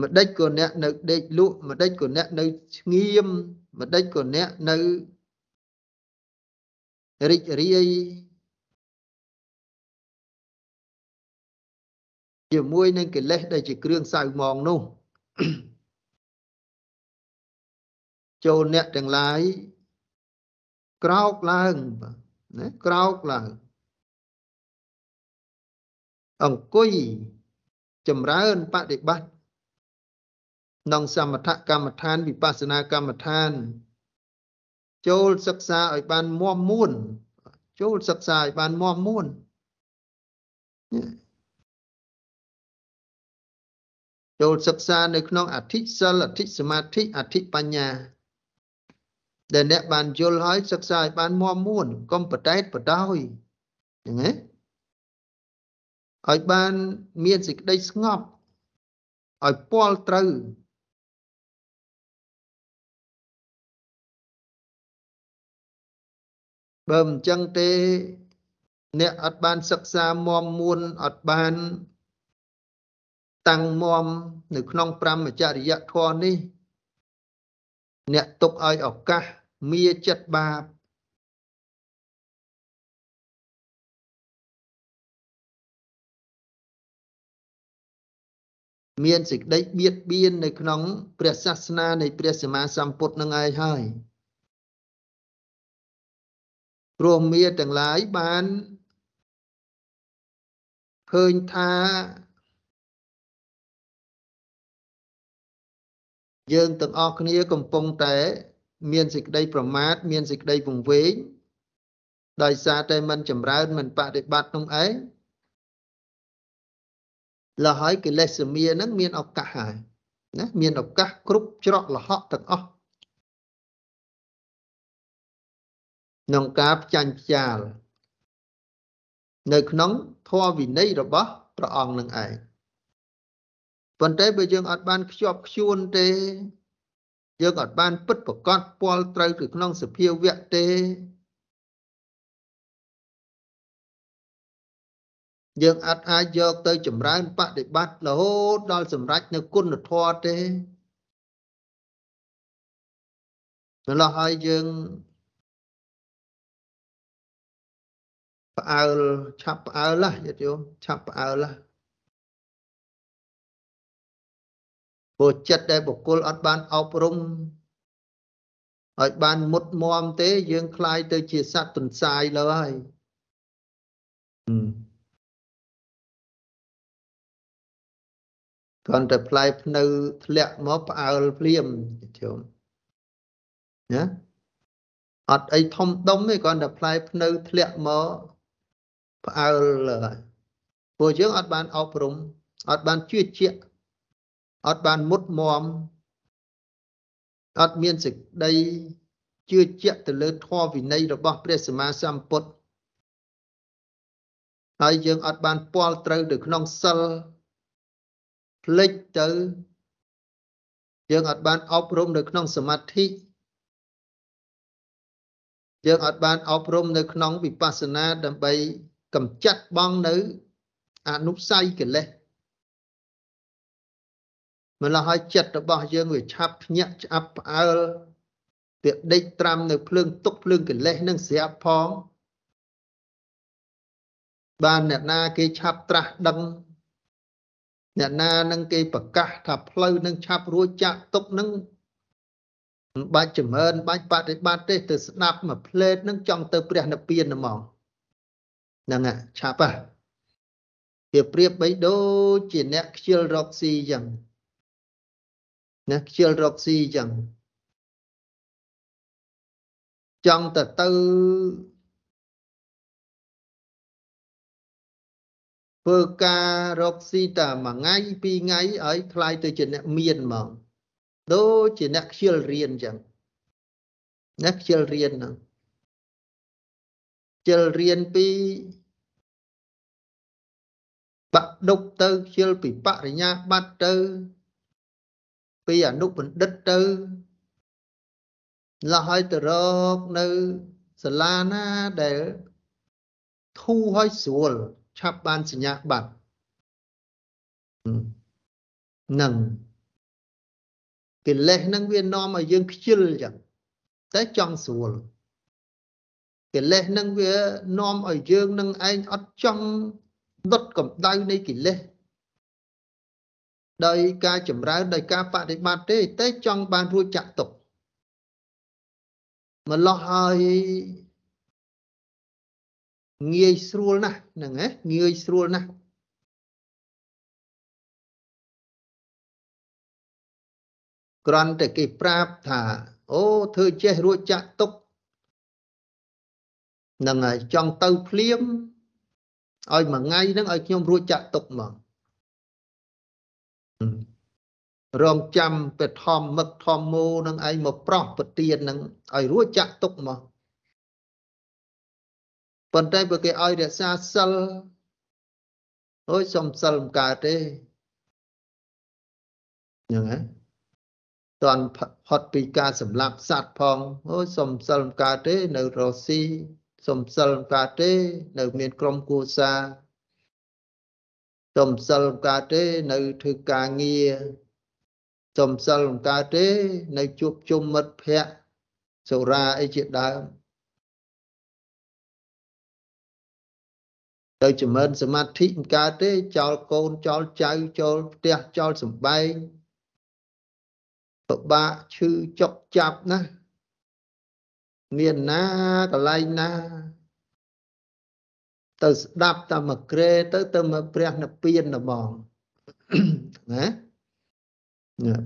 [0.01, 2.45] ម្ដេចក៏អ្នកនៅដេកលក់ម្ដេចក៏អ្នកនៅ
[2.77, 3.29] ស្ងៀម
[3.81, 4.77] ម្ដេចក៏អ្នកនៅ
[7.31, 7.91] រីករាយ
[12.53, 14.81] ជាមួយនឹងកិលេសដែលជាគ្រឿងសៅមងនោះ
[18.47, 19.41] ចូលអ្នកទាំងឡាយ
[21.05, 21.75] ក្រោកឡើង
[22.59, 23.47] ណាក្រោកឡើង
[26.45, 26.91] អង្គុយ
[28.09, 29.29] ចម្រើនបដិបត្តិ
[30.85, 33.51] ក្នុងសមថកម្មដ្ឋានវិបស្សនាកម្មដ្ឋាន
[35.09, 36.91] ចូលសិក្សាឲ្យបានមមមួន
[37.81, 39.27] ចូលសិក្សាឲ្យបានមមមួន
[44.41, 47.89] ចូលសិក្សានៅក្នុងអធិសិលអធិសមាធិអធិបញ្ញា
[49.55, 53.17] ដែលអ្នកបានយល់ហើយសិក្សាឲ្យបានមមមួនកុំបដែតបដោយ
[54.07, 54.31] ចឹងណា
[56.31, 56.73] ឲ្យបាន
[57.25, 58.25] មានសេចក្តីស្ងប់
[59.47, 60.29] ឲ្យពាល់ត្រូវ
[66.91, 67.71] បើមិនចឹងទេ
[69.01, 71.55] អ្នកអត់បានសិក្សាមមមួនអត់បាន
[73.51, 74.07] តាំងមម
[74.57, 76.37] នៅក្នុងប្រមចរិយធម៌នេះ
[78.15, 79.25] អ្នកទុកឲ្យឱកាស
[79.73, 80.63] មាចិត្តបាប
[89.05, 90.81] មានសេចក្តីបៀតបៀននៅក្នុង
[91.19, 93.83] ព្រះសាសនានៃព្រះសម្មាសម្ពុទ្ធនឹងឯងហើយ
[96.99, 98.45] ព្រោះមាទាំងឡាយបាន
[101.13, 101.73] ឃើញថា
[106.53, 108.17] យើងទាំងអស់គ្នាកំពុងតែ
[108.93, 111.13] មានសេចក្តីប្រមាថមានសេចក្តីវង្វេង
[112.43, 114.93] ដោយសារតែមិនចម្រើនមិនបដិបត្តិនោះឯង
[117.65, 119.75] លហើយកិលេសសមានឹងមានឱកាសហើយ
[120.39, 122.67] ណាមានឱកាសគ្រប់ច្រកលហកទាំងអស់
[126.27, 127.59] ក្នុងការផ្ចាញ់ផ្ចាល
[129.53, 129.91] នៅក្នុង
[130.29, 132.50] ធម៌វិន័យរបស់ព្រះអង្គនឹងឯង
[134.01, 136.09] ប៉ុន្តែបើយើងអត់បានខ្ជាប់ខ្ជួនទេ
[137.43, 140.67] យើងអត់បានពិតប្រកបពលត្រូវទៅក្នុងសភាវៈទេ
[145.63, 150.37] យើងអត់អាចយកទៅចម្រើនបដិបត្តិរហូតដល់សម្រេចនៅគុណធម៌ទេ
[153.89, 154.67] ម្ល៉េះហើយយើង
[158.57, 158.91] ផ្អើល
[159.43, 161.70] ឆាប់ផ្អើលណាញាតិយោមឆាប់ផ្អើលណា
[165.20, 167.16] ព្រោះចិត្តដែលបុគ្គលអត់បានអប់រំ
[169.02, 172.74] ឲ្យបានមុតមមទេ យើងคลายទៅជាសត្វទន្សាយលើហើយ
[178.88, 179.84] គ្រាន់តែផ្លែភ្នៅ
[180.26, 181.66] ធ្លាក់មកផ្អើលភ្លាម
[182.20, 182.38] ជុំ
[183.94, 184.04] ណា
[185.32, 188.10] អត់អីធំដុំទេគ្រាន់តែផ្លែភ្នៅធ្លាក់មក
[189.26, 189.50] ផ្អើ
[189.88, 190.18] លហើយ
[190.98, 192.14] ព្រោះយើងអត់បានអប់រំ
[192.72, 193.60] អត់បានជឿជាក់
[194.67, 195.63] អត់បានមុតមម
[197.61, 198.53] អត់មានសេចក្តី
[199.51, 202.49] ជឿជាក់ទៅលើធម៌វិន័យរបស់ព្រះសម្មាសម្ពុទ្ធ
[204.83, 207.01] ហើយយើងអត់បានពាល់ត្រូវទៅក្នុងសិល
[208.65, 209.29] ផ្លិចទៅ
[211.13, 213.07] យើងអត់បានអប់រំនៅក្នុងសមាធិ
[215.87, 218.53] យើងអត់បានអប់រំនៅក្នុងវិបស្សនាដើម្បី
[219.15, 220.15] កម្ចាត់បងនៅ
[221.09, 222.07] អនុស័យកិលេស
[224.83, 227.79] ម្ល៉េះហើយចិត្តរបស់យើងវាឆាប់ភ្ញាក់ឆ្អាប់ផ្អើល
[228.85, 231.89] វាដេកត្រាំនៅភ្លើងទុកភ្លើងកិលេសនឹងស្រាប់ផង
[234.65, 236.39] បានអ្នកណាគេឆាប់ត្រាស់ដឹង
[237.99, 241.49] អ្នកណានឹងគេប្រកាសថាផ្លូវនឹងឆាប់រួចចាក់ទុកនឹង
[242.95, 247.59] មិនបាច់ចម្រើនបាច់បដិបត្តិទេទៅស្ដាប់មួយផ្លេតនឹងចង់ទៅព្រះនិព្វានហ្មង
[248.87, 249.03] ហ្នឹង
[249.39, 249.73] ឆាប់ហ่ะ
[251.13, 251.99] វាប្រៀបបីដូ
[252.37, 254.05] ចជាអ្នកខ្ជិលរកស៊ីអញ្ចឹង
[255.92, 257.10] ណាខ្ជិលរកស៊ីអញ្ចឹង
[260.28, 260.90] ចង់ទៅទៅ
[265.84, 270.48] ធ្វើការរកស៊ីតែមួយថ្ងៃពីរថ្ងៃឲ្យคล้ายទៅជាអ្នកមានហ្មង
[271.34, 272.96] ដូចជាអ្នកខ្ជិលរៀនអញ្ចឹង
[274.44, 275.34] អ្នកខ្ជិលរៀនហ្នឹង
[277.40, 278.28] ខ្ជិលរៀនពី
[281.34, 281.36] ប
[281.70, 283.94] ដុកទៅខ្ជិលពីបរិញ្ញាបត្រទៅ
[285.71, 286.79] ពីអនុបណ្ឌិតទៅ
[288.93, 289.51] លះឲ្យទៅរ
[289.97, 290.27] កនៅ
[291.03, 291.67] សាលាណា
[292.03, 292.19] ដែល
[293.61, 294.53] ធូរហើយស្រួល
[294.99, 296.11] ឆាប់បានសញ្ញាបត្រ
[299.21, 299.35] នឹង
[301.27, 303.35] កិលេសនឹងវានាំឲ្យយើងខ្ជិលចឹង
[304.15, 304.91] តែចង់ស្រួល
[306.55, 307.35] កិលេសនឹងវា
[307.79, 309.65] នាំឲ្យយើងនឹងឯងអត់ចង់
[310.53, 311.77] ដុតកម្ដៅនៃកិលេស
[313.87, 317.49] ដោយការចម្រើនដោយការបដិបត្តិទេតែចង់បានរួចចាក់ទុក
[319.71, 320.39] ម្លោះហើយ
[323.35, 325.69] ងាយស្រួលណាស់ហ្នឹងហ៎ងាយស្រួលណាស់
[331.27, 332.61] គ្រាន់តែគេប្រាប់ថា
[333.13, 333.23] អូ
[333.55, 334.71] ធ្វើចេះរួចចាក់ទុក
[337.01, 338.41] ហ្នឹងហើយចង់ទៅភ្លាម
[339.75, 341.73] ឲ្យមួយថ្ងៃហ្នឹងឲ្យខ្ញុំរួចចាក់ទុកហ្មង
[345.03, 348.79] រងចាំទៅធម្មមឹកធម្មមោនឹងឯងមកប្រោះប្រទៀននឹង
[349.17, 350.21] ឲ្យរួចចាក់ទុកមក
[352.73, 354.31] ប៉ុន្តែបើគេឲ្យរក្សាសិល
[356.11, 357.37] អូយសុំសិលមិនកើតទេ
[359.89, 360.19] ហ្នឹងហ៎
[361.45, 361.65] តន់
[362.07, 363.79] ផុតពីការសម្លាប់សត្វផង
[364.13, 366.21] អូយសុំសិលមិនកើតទេនៅរស់ស៊ី
[366.87, 367.93] សុំសិលមិនកើតទេ
[368.39, 369.53] នៅ មានក្រុមគូសា
[371.57, 374.13] សុំសិលមិនកើតទេនៅធ្វើការងារ
[375.39, 376.47] សុំសិលមិនកើតទេ
[376.99, 378.33] នៅជួបជុំមិត្តភ័ក្តិ
[379.11, 380.21] សុរាអីជាដើម
[384.43, 389.33] ទៅចម្រើនសមាធិមិនកើតទេចោលកូនចោលចៅចូលផ្ទះចោលសំបែង
[391.29, 393.21] ពិបាកឈឺចុកចាប់ណា
[394.99, 395.45] មានណា
[395.93, 396.51] កន្លែងណា
[398.83, 402.09] ទៅស្ដាប់តាមមកក្រេទៅទៅមកព្រះនិព្វានហ្មង
[403.53, 403.65] ណា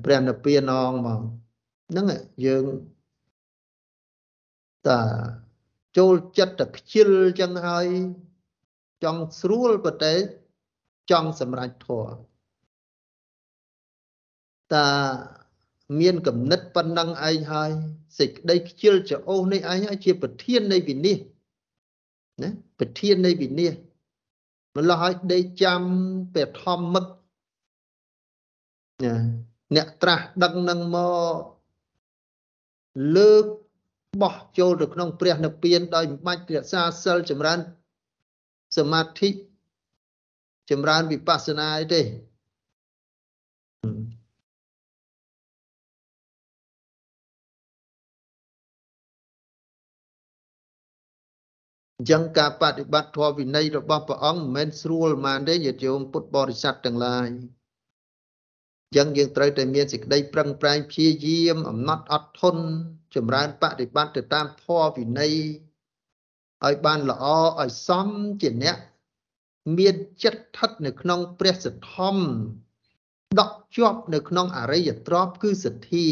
[0.05, 1.21] ព្រះនិព្វានអងហ្មង
[1.91, 2.07] ហ្នឹង
[2.47, 2.65] យើង
[4.89, 5.01] តា
[5.97, 7.09] ចូលចិត្តតែខ្ជិល
[7.41, 7.87] ចឹងហើយ
[9.05, 10.15] ចង់ស្រួលប៉ុន្តែ
[11.11, 12.15] ចង់សម្រេចធម៌
[14.75, 14.89] តា
[16.01, 17.71] មានគំនិតប៉ុណ្ណឹងឯងហើយ
[18.19, 21.35] សេចក្តីខ្ជិលច្អូសនេះឯងហើយជាប្រធាននៃវិនិច្ឆ័យ
[22.43, 23.79] ណា ប្រធាននៃវិនិច្ឆ័យ
[24.77, 25.81] ម្ល៉េះឲ្យដេកចាំ
[26.35, 27.07] ព្រះធម្មមឹក
[29.05, 29.15] ណា
[29.77, 30.99] អ្នកត្រាស់ដឹងនឹងម
[31.33, 31.37] ក
[33.17, 33.45] លើក
[34.23, 37.59] បោះចូលទៅក្នុង ព្រះនិព្វានដោយមិនបាច់រក្សាសិលចម្រើន
[38.77, 39.29] សមាធិ
[40.71, 42.01] ចម្រើនវិបស្សនាអីទេ
[52.05, 62.65] អញ្ចឹងការបដិបត្តិធម៌វិន័យរបស់ព្រះអង្គមិនមែនស្រួលប៉ុន្មានទេញាតិញោមពុទ្ធបរិស័ទទាំងឡាយអញ្ចឹងយើងត្រូវតែមានសេចក្តីប្រឹងប្រែងព្យាយាមអំណត់អត់ធន់
[63.15, 65.35] ចម្រើនបដិបត្តិទៅតាមធម៌វិន័យ
[66.65, 67.25] ឲ្យបានល្អ
[67.63, 68.09] ឲ្យសម
[68.43, 68.77] ជាអ្នក
[69.79, 69.95] មាន
[70.25, 72.17] ចិត្តស្ថិតនៅក្នុងព្រះសទ្ធំ
[73.41, 76.09] ដកជាប់នៅក្នុងអរិយទ្រព្យគឺសទ្ធា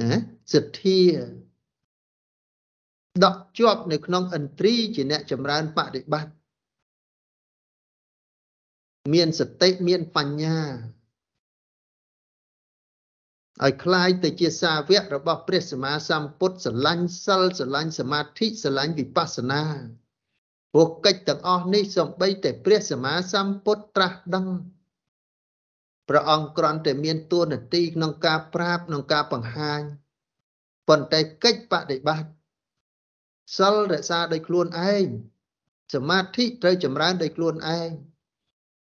[0.00, 0.10] ណា
[0.54, 1.00] សទ្ធា
[3.23, 6.31] ដកជាប់នៅក្នុងឥន្ទ្រីជាអ្នកចម្រើនបដិបត្តិ
[9.13, 10.59] មានសតិមានបញ្ញា
[13.63, 19.63] ឲ្យคล้ายទៅជាសាវករបស់ព្រះសម្មាសម្ពុទ្ធស្រឡាញ់សិលស្រឡាញ់សមាធិស្រឡាញ់វិបស្សនា
[20.73, 24.45] ព្រោះកិច្ចទាំងអស់នេះសំបីតែព្រះសម្មាសម្ពុទ្ធត្រាស់ដឹង
[26.09, 29.81] ព្រះអង្គគ្រាន់តែមានតួនាទីក្នុងការប្រាប់ក្នុងការបង្ហាញ
[30.87, 32.34] ប៉ុន្តែកិច្ចបដិបត្តិ
[33.54, 35.06] សិលរក្សាដោយខ្លួនឯង
[35.94, 37.90] សមាធិត្រូវចម្រើនដោយខ្លួនឯង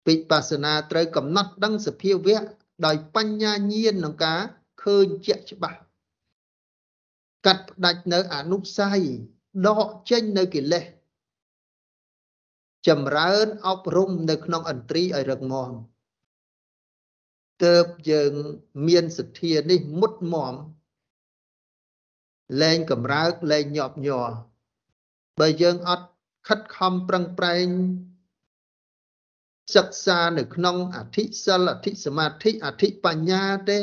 [0.06, 2.42] វិបស្សនាត្រូវកំណត់ដឹងសភាវៈ
[2.86, 4.40] ដោយបញ្ញាញាណក្នុងការ
[4.82, 5.78] ឃើញជាក់ច្បាស់
[7.46, 9.00] កាត់ផ្ដាច់នៅអនុស័យ
[9.66, 10.84] ដកចេញនៅកិលេស
[12.88, 15.70] ចម្រើនអប់រំនៅក្នុងអន្ត្រីឲ្យរឹងមាំ
[17.64, 18.32] ទើបយើង
[18.88, 20.54] មានសទ្ធានេះមុតមម
[22.62, 24.30] លែងកម្រើកលែងញាប់ញ័រ
[25.40, 26.06] បើយើងអត់
[26.48, 27.68] ខិតខំប្រឹងប្រែង
[29.74, 33.80] សិក្សានៅក្នុងអធិសិលអធិសមាធិអធិបញ្ញាទេ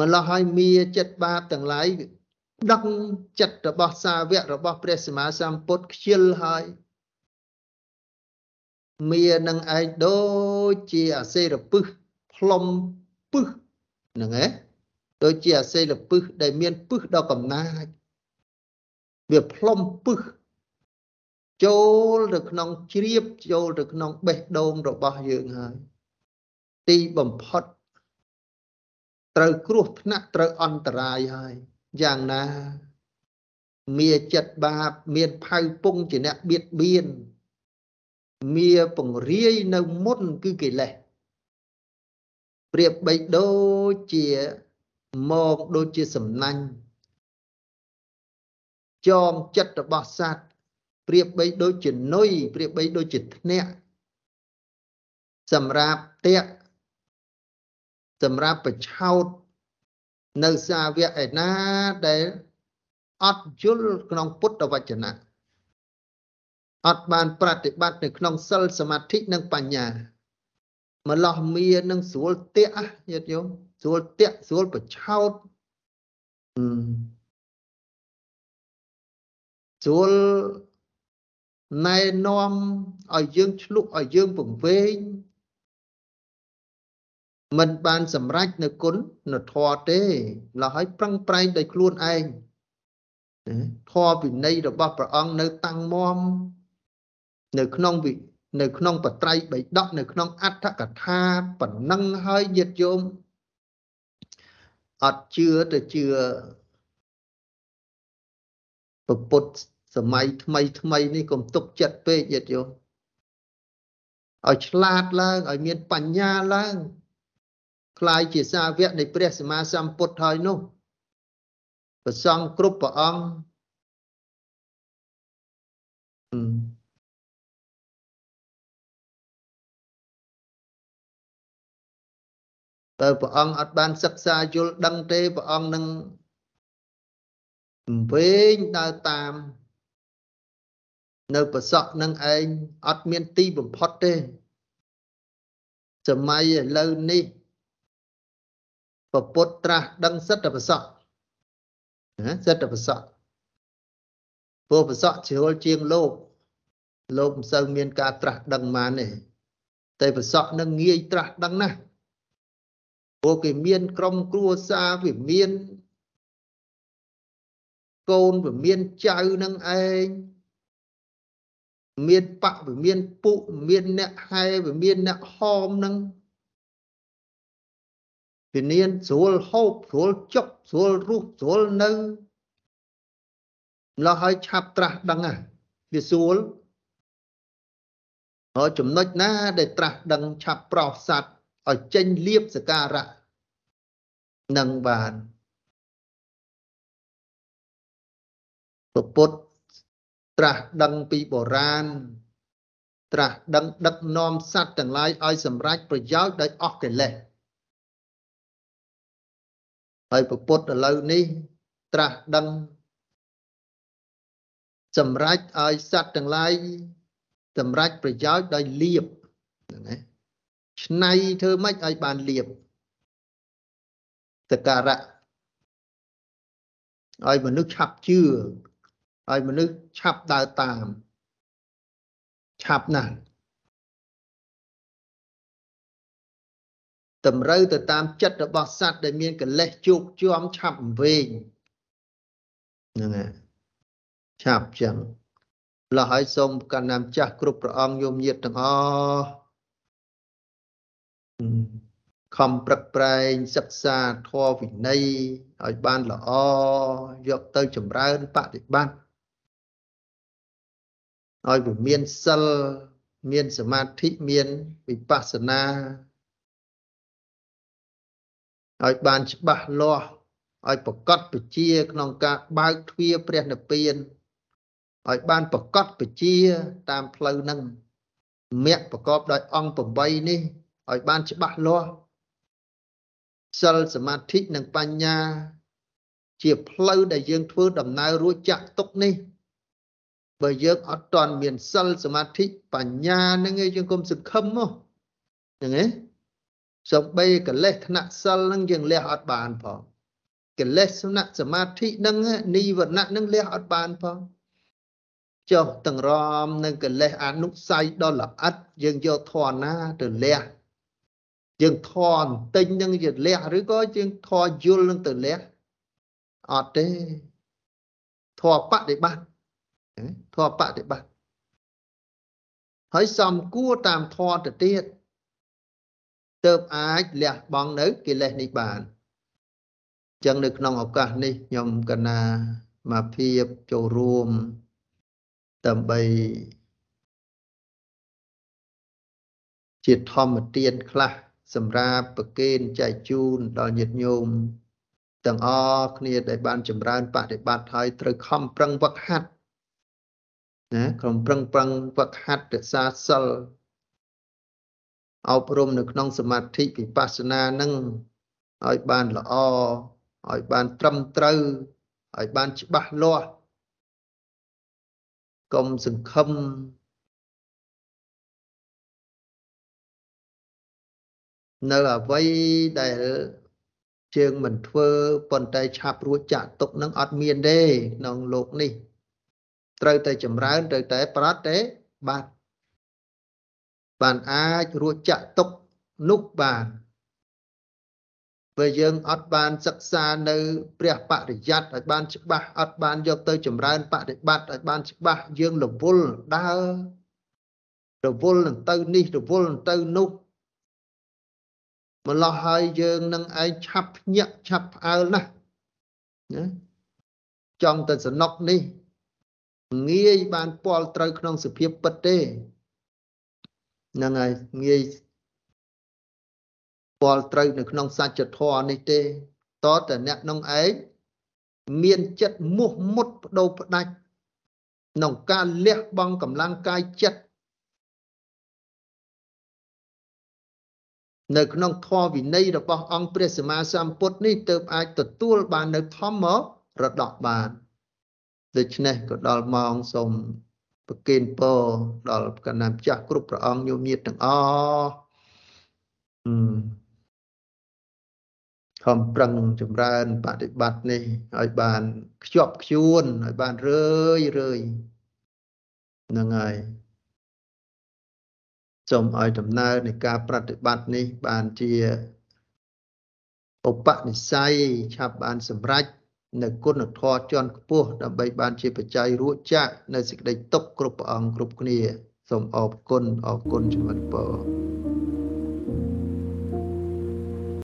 [0.00, 1.88] ម្ល៉េះឲ្យមានចិត្តបាបទាំងឡាយ
[2.72, 2.84] ដឹង
[3.40, 6.64] ចិត្តរបស់សាវករបស់ព្រះសម្មាសម្ពុទ្ធខ្ជិលហើយ
[9.10, 10.22] មាននឹងឯងដូ
[10.72, 11.84] ចជាអាសេរពឹស
[12.34, 12.64] ផ្លុំ
[13.32, 13.46] ពឹស
[14.14, 14.63] ហ្នឹងឯង
[15.24, 17.86] ដូចជាអាសេរពឹសដែលមានពឹសដល់កំណាច
[19.32, 20.20] វាផ្លុំពឹស
[21.64, 21.80] ចូ
[22.16, 25.74] លទៅក្នុងជ្រាបចូលទៅក្នុងបេះដូងរបស់យើងហើយ
[26.88, 27.64] ទីបំផុត
[29.36, 31.54] ត្រូវគ្រោះថ្នាក់ត្រូវអន្តរាយហើយ
[32.02, 32.44] យ៉ាងណា
[33.98, 37.06] មានចិត្តបាបមានផៅពងជាអ្នកបៀតបៀន
[38.56, 40.92] មានពង្រាយនៅមុនគឺកិលេស
[42.72, 43.50] ប្រៀបបីដូ
[43.92, 44.26] ចជា
[45.30, 46.62] មកដូចជាសំណាញ់
[49.08, 50.44] ចងចិត្តរបស់សត្វ
[51.08, 53.70] ប្រៀបបីដូចជានុយប្រៀបបីដូចជាធ្នាក់
[55.52, 56.50] សម្រាប់តាក់
[58.22, 59.26] សម្រាប់បឆោត
[60.44, 61.50] នៅសាវកឯណា
[62.06, 62.24] ដែល
[63.24, 65.12] អត់យល់ក្នុងពុទ្ធវចនៈ
[66.86, 69.86] អត់បានប្រតិបត្តិនៅក្នុងសិលសមាធិនិងបញ្ញា
[71.10, 73.46] ម្លោះមាននឹងស្រួលតាក់ញាតិញោម
[73.82, 75.32] ស្រួលតាក់ស្រួលបឆោត
[79.84, 80.10] ស្រួល
[81.86, 82.52] ណែនាំ
[83.14, 84.94] ឲ្យយើងឆ្លុះឲ្យយើងពង្វេង
[87.58, 88.94] មិនបានសម្រេចនៅគុណ
[89.32, 90.00] នៅធម៌ទេ
[90.62, 92.22] ឡើយឲ្យប្រឹងប្រែងដោយខ្លួនឯង
[93.92, 96.18] ធម៌វិន័យរបស់ព្រះអង្គនៅតាំងមម
[97.58, 98.12] នៅក្នុងវិ
[98.60, 101.20] នៅក្នុងបត្រៃបៃដកនៅក្នុងអដ្ឋកថា
[101.60, 103.00] ប៉ុណ្ណឹងហើយញាតិយោម
[105.04, 106.04] អត់ជឿទៅជឿ
[109.30, 109.54] ពុទ្ធ
[109.96, 112.60] សម័យថ្មីថ្មីនេះកុំទុកចិត្តពេកយត់យោ
[114.48, 116.74] ឲ្យឆ្លាតឡើងឲ្យមានបញ្ញាឡើង
[118.00, 120.58] ក្លាយជាសាវកនៃព្រះសម្មាសម្ពុទ្ធហើយនោះ
[122.04, 123.22] ប្រសងគ្រប់ព្រះអង្គ
[133.04, 135.84] តើព្រះអង្គអត់បានសិក្សាយល់ដឹងទេព្រះអង្គនឹង
[138.12, 139.32] វែងដើរតាម
[141.34, 142.44] នៅប្រសក់នឹងឯង
[142.88, 144.12] អត់មានទីបំផុតទេ
[146.08, 147.22] សម័យឥឡូវនេះ
[149.12, 150.86] ពពុទ្ធត្រាស់ដឹងសិទ្ធិប្រសក់
[152.26, 153.04] ណាសិទ្ធិប្រសក់
[154.68, 156.10] ព្រោះប្រសក់ជ្រុលជាងលោក
[157.18, 159.06] លោកមិនសូវមានការត្រាស់ដឹងបានទេ
[160.00, 161.76] តែប្រសក់នឹងងាយត្រាស់ដឹងណាស់
[163.26, 165.50] ព្រោះគេមាន ក្រុមគ្រួសារវាមាន
[168.10, 170.06] កូនវាមានចៅនឹងឯង
[172.08, 173.32] មានបកវាមានពុ
[173.68, 175.94] មានអ្នកហែវាមានអ្នកហោមនឹង
[178.54, 181.90] វិញ្ញាណស្រួលហូបស្រួលចុកស្រួលរស់ស្រួលនៅ
[183.98, 185.32] ម្ល៉េះឲ្យឆាប់ត្រាស់ដឹងណា
[185.92, 186.36] វាស្រួល
[188.56, 191.33] ហើយចំណុចណា ដែលត្រាស់ដឹងឆាប់ប្រោសសัตว์
[191.70, 193.06] ឲ្យចេញលៀបសការៈ
[194.58, 195.12] នឹងបាន
[198.94, 199.36] ពុទ្ធ
[200.38, 201.86] ត្រាស់ដឹងពីបុរាណ
[203.12, 207.12] ត្រាស់ដឹងដឹកនាំសត្វទាំងឡាយឲ្យសម្រេចប្រយោជន៍ដោយអស់កិលេស
[210.10, 211.22] ហើយពុទ្ធឥឡូវនេះ
[211.94, 212.46] ត្រាស់ដឹង
[214.98, 216.52] សម្រេចឲ្យសត្វទាំងឡាយ
[217.58, 219.04] សម្រេចប្រយោជន៍ដោយលៀប
[219.68, 220.13] ហ្នឹងណា
[220.82, 221.12] ឆ្នៃ
[221.42, 222.46] ធ្វើម៉េចឲ្យបានលៀប
[224.50, 224.98] សការៈ
[227.28, 228.20] ឲ្យមនុស្សឆាប់ជឿ
[229.30, 230.84] ឲ្យមនុស្សឆាប់ដើរតាម
[232.62, 233.14] ឆាប់ណាស់
[237.26, 241.28] តម្រូវទៅតាមចិត្តរបស់សត្វដែលមានកិលេសជោគជាំឆាប់វែង
[242.94, 243.32] ហ្នឹងហើយ
[244.42, 244.96] ឆាប់ចឹង
[245.96, 248.64] លោះឲ្យសូមកណ្ណាំចាស់គ្រប់ព្រះអង្គយមញាតទាំងអ
[249.18, 249.43] ស់
[252.36, 255.04] ខំប្រឹកប្រែងសិក្សាធម៌វិន័យ
[255.64, 256.30] ឲ្យបានល្អ
[257.28, 258.94] យកទៅចម្រើនបប្រតិបត្តិ
[261.48, 262.44] ឲ្យវាមានសិល
[263.32, 264.46] មានសមាធិមាន
[264.88, 265.62] វិបស្សនា
[268.84, 270.06] ឲ្យបានច្បាស់លាស់
[270.68, 273.94] ឲ្យប្រកបពជាក្នុងការបើកទ្វារព្រះនិព្វាន
[275.08, 276.36] ឲ្យបានប្រកបពជា
[276.90, 277.60] តាមផ្លូវនឹង
[278.66, 280.40] មគ្គប្រកបដោយអង្គ8នេះ
[280.92, 281.88] ឲ្យបានច្បាស់លាស់
[283.60, 285.16] សិលសមាធិនិងបញ្ញា
[286.42, 289.14] ជាផ្លូវដែលយើងធ្វើដំណើររួចចាក់ទុកនេះ
[290.42, 294.70] បើយើងអត់ទាន់មានសិលសមាធិបញ្ញានឹងឯងយើងកុំសង្ឃឹមមក
[295.58, 295.88] ហ្នឹងឯង
[296.92, 299.80] សំបីកិលេសថ្នាក់សិលនឹងយើងលះអត់បានផង
[300.60, 302.16] កិលេសថ្នាក់សមាធិនឹង
[302.56, 304.18] និវរណៈនឹងលះអត់បានផង
[305.52, 306.10] ចុះទាំងរ
[306.46, 310.40] មនឹងកិលេសអនុស័យដល់ល្អិតយើងយកធរណាទៅលះ
[311.62, 315.38] យើងធរបន្តិចនឹងយើងលះឬក៏យើងធរយល់នឹងទៅលះ
[316.52, 316.86] អត់ទេ
[318.40, 319.22] ធរបដិបត្តិ
[320.34, 321.08] ធម៌បដិបត្តិ
[322.94, 324.84] ហើយសំគួរតាមធម៌ទៅទៀត
[326.44, 332.20] ទើបអាចលះបង់នៅកិលេសនេះបានអញ្ចឹងនៅក្នុងឱកាសនេះខ្ញុំកណា
[332.92, 334.28] មកភាពចូលរួម
[335.66, 336.00] ដើម្បី
[339.86, 341.12] ជាធម្មទានខ្លះ
[341.54, 344.28] សម្រាប់ប្រគេនចែកជូនដល់ញាតិញោម
[345.26, 349.28] ទាំងអស់គ្នាដែលបានចម្រើនបប្រតិបត្តិហើយត្រូវខំប្រឹងវឹកហាត់
[350.74, 353.24] ណាខំប្រឹងប្រឹងវឹកហាត់រក្សាសិល
[355.30, 357.72] អប់រំនៅក្នុងសមាធិវិបស្សនានឹង
[358.68, 359.34] ឲ្យបានល្អ
[360.30, 361.38] ឲ្យបានត្រឹមត្រូវ
[362.18, 363.28] ឲ្យបានច្បាស់លាស់
[365.54, 366.30] កុំសង្ឃឹម
[371.70, 372.22] នៅអ្វី
[372.80, 373.00] ដែល
[374.16, 374.88] ជើងមិនធ្វើ
[375.30, 377.60] ប៉ុន្តែឆាប់រួចចាក់ទុកនឹងអត់មានទេ
[377.98, 378.70] ក្នុងលោកនេះ
[379.82, 381.56] ត្រូវតែចម្រើនត្រូវតែប្រត់ទេ
[382.08, 382.24] បាទ
[384.02, 385.48] បានអាចរួចចាក់ទុក
[386.10, 386.64] នោះបាន
[388.58, 390.36] បើយើងអត់បានសិក្សានៅ
[390.80, 396.06] ព្រះបរិយ័តឲ្យបានច្បាស់អត់បានយកទៅចម្រើនបប្រតិបត្តិឲ្យបានច្បាស់យើងរវល់
[396.36, 396.62] ដើរ
[398.06, 400.08] រវល់នឹងទៅនេះរវល់នឹងទៅនោះ
[402.08, 405.28] ម្លោះហើយយើងនឹងឯងឆាប់ភ្ញាក់ឆាប់ផ្អើលណាស់
[406.34, 406.44] ណា
[407.62, 408.60] ចង់ទៅសំណុកនេះ
[409.88, 412.16] ងាយបានពាល់ត្រូវក្នុងសភាពពិតទេ
[413.96, 414.32] ហ្នឹងហើយ
[414.64, 414.82] ងាយ
[417.00, 419.00] ពាល់ត្រូវនៅក្នុងសច្ចធម៌នេះទេ
[419.64, 420.70] តតែអ្នកក្នុងឯង
[421.82, 423.90] មានចិត្តមោះមុតបដូរផ្ដាច់
[424.94, 427.20] ក្នុងការលះបង់កម្លាំងកាយចិត្ត
[431.36, 436.26] នៅក្នុងធម៌វិន័យរបស់អង្គព្រះសម្មាសម្ពុទ្ធនេះទើបអាចទទួលបាននៅធម្ម
[436.82, 437.48] រដកបាន
[438.58, 440.10] ដូច្នេះក៏ដល់ម៉ោងសូម
[440.88, 441.60] ប្រគេនពរ
[442.10, 444.26] ដល់កណ្ណាម្ចាស់គ្រប់ព្រះអង្គញោមញាតទាំងអ
[444.82, 444.92] ស់
[446.26, 446.34] អឺ
[448.84, 451.02] ខំប្រឹងចម្រើនបប្រតិបត្តិនេះ
[451.38, 451.82] ឲ្យបាន
[452.24, 453.86] ខ្ជាប់ខ្ជួនឲ្យបានរឿ
[454.18, 454.58] យរឿយ
[456.10, 456.54] ហ្នឹងហើយ
[458.90, 461.72] សូមឲ្យដំណើរនៃការប្រតិបត្តិនេះបានជា
[463.70, 464.52] ឧបនិស្ស័យ
[464.96, 465.84] ឆាប់បានសម្រេច
[466.42, 471.78] នៅគុណធម៌ជាន់ខ្ពស់ដើម្បីបានជាបច្ច័យរួចចាក់នៅសេចក្តីទុកគ្រប់ព្រះអង្គគ្រប់គ្នា
[472.30, 475.33] សូមអរគុណអរគុណជំនិតពរ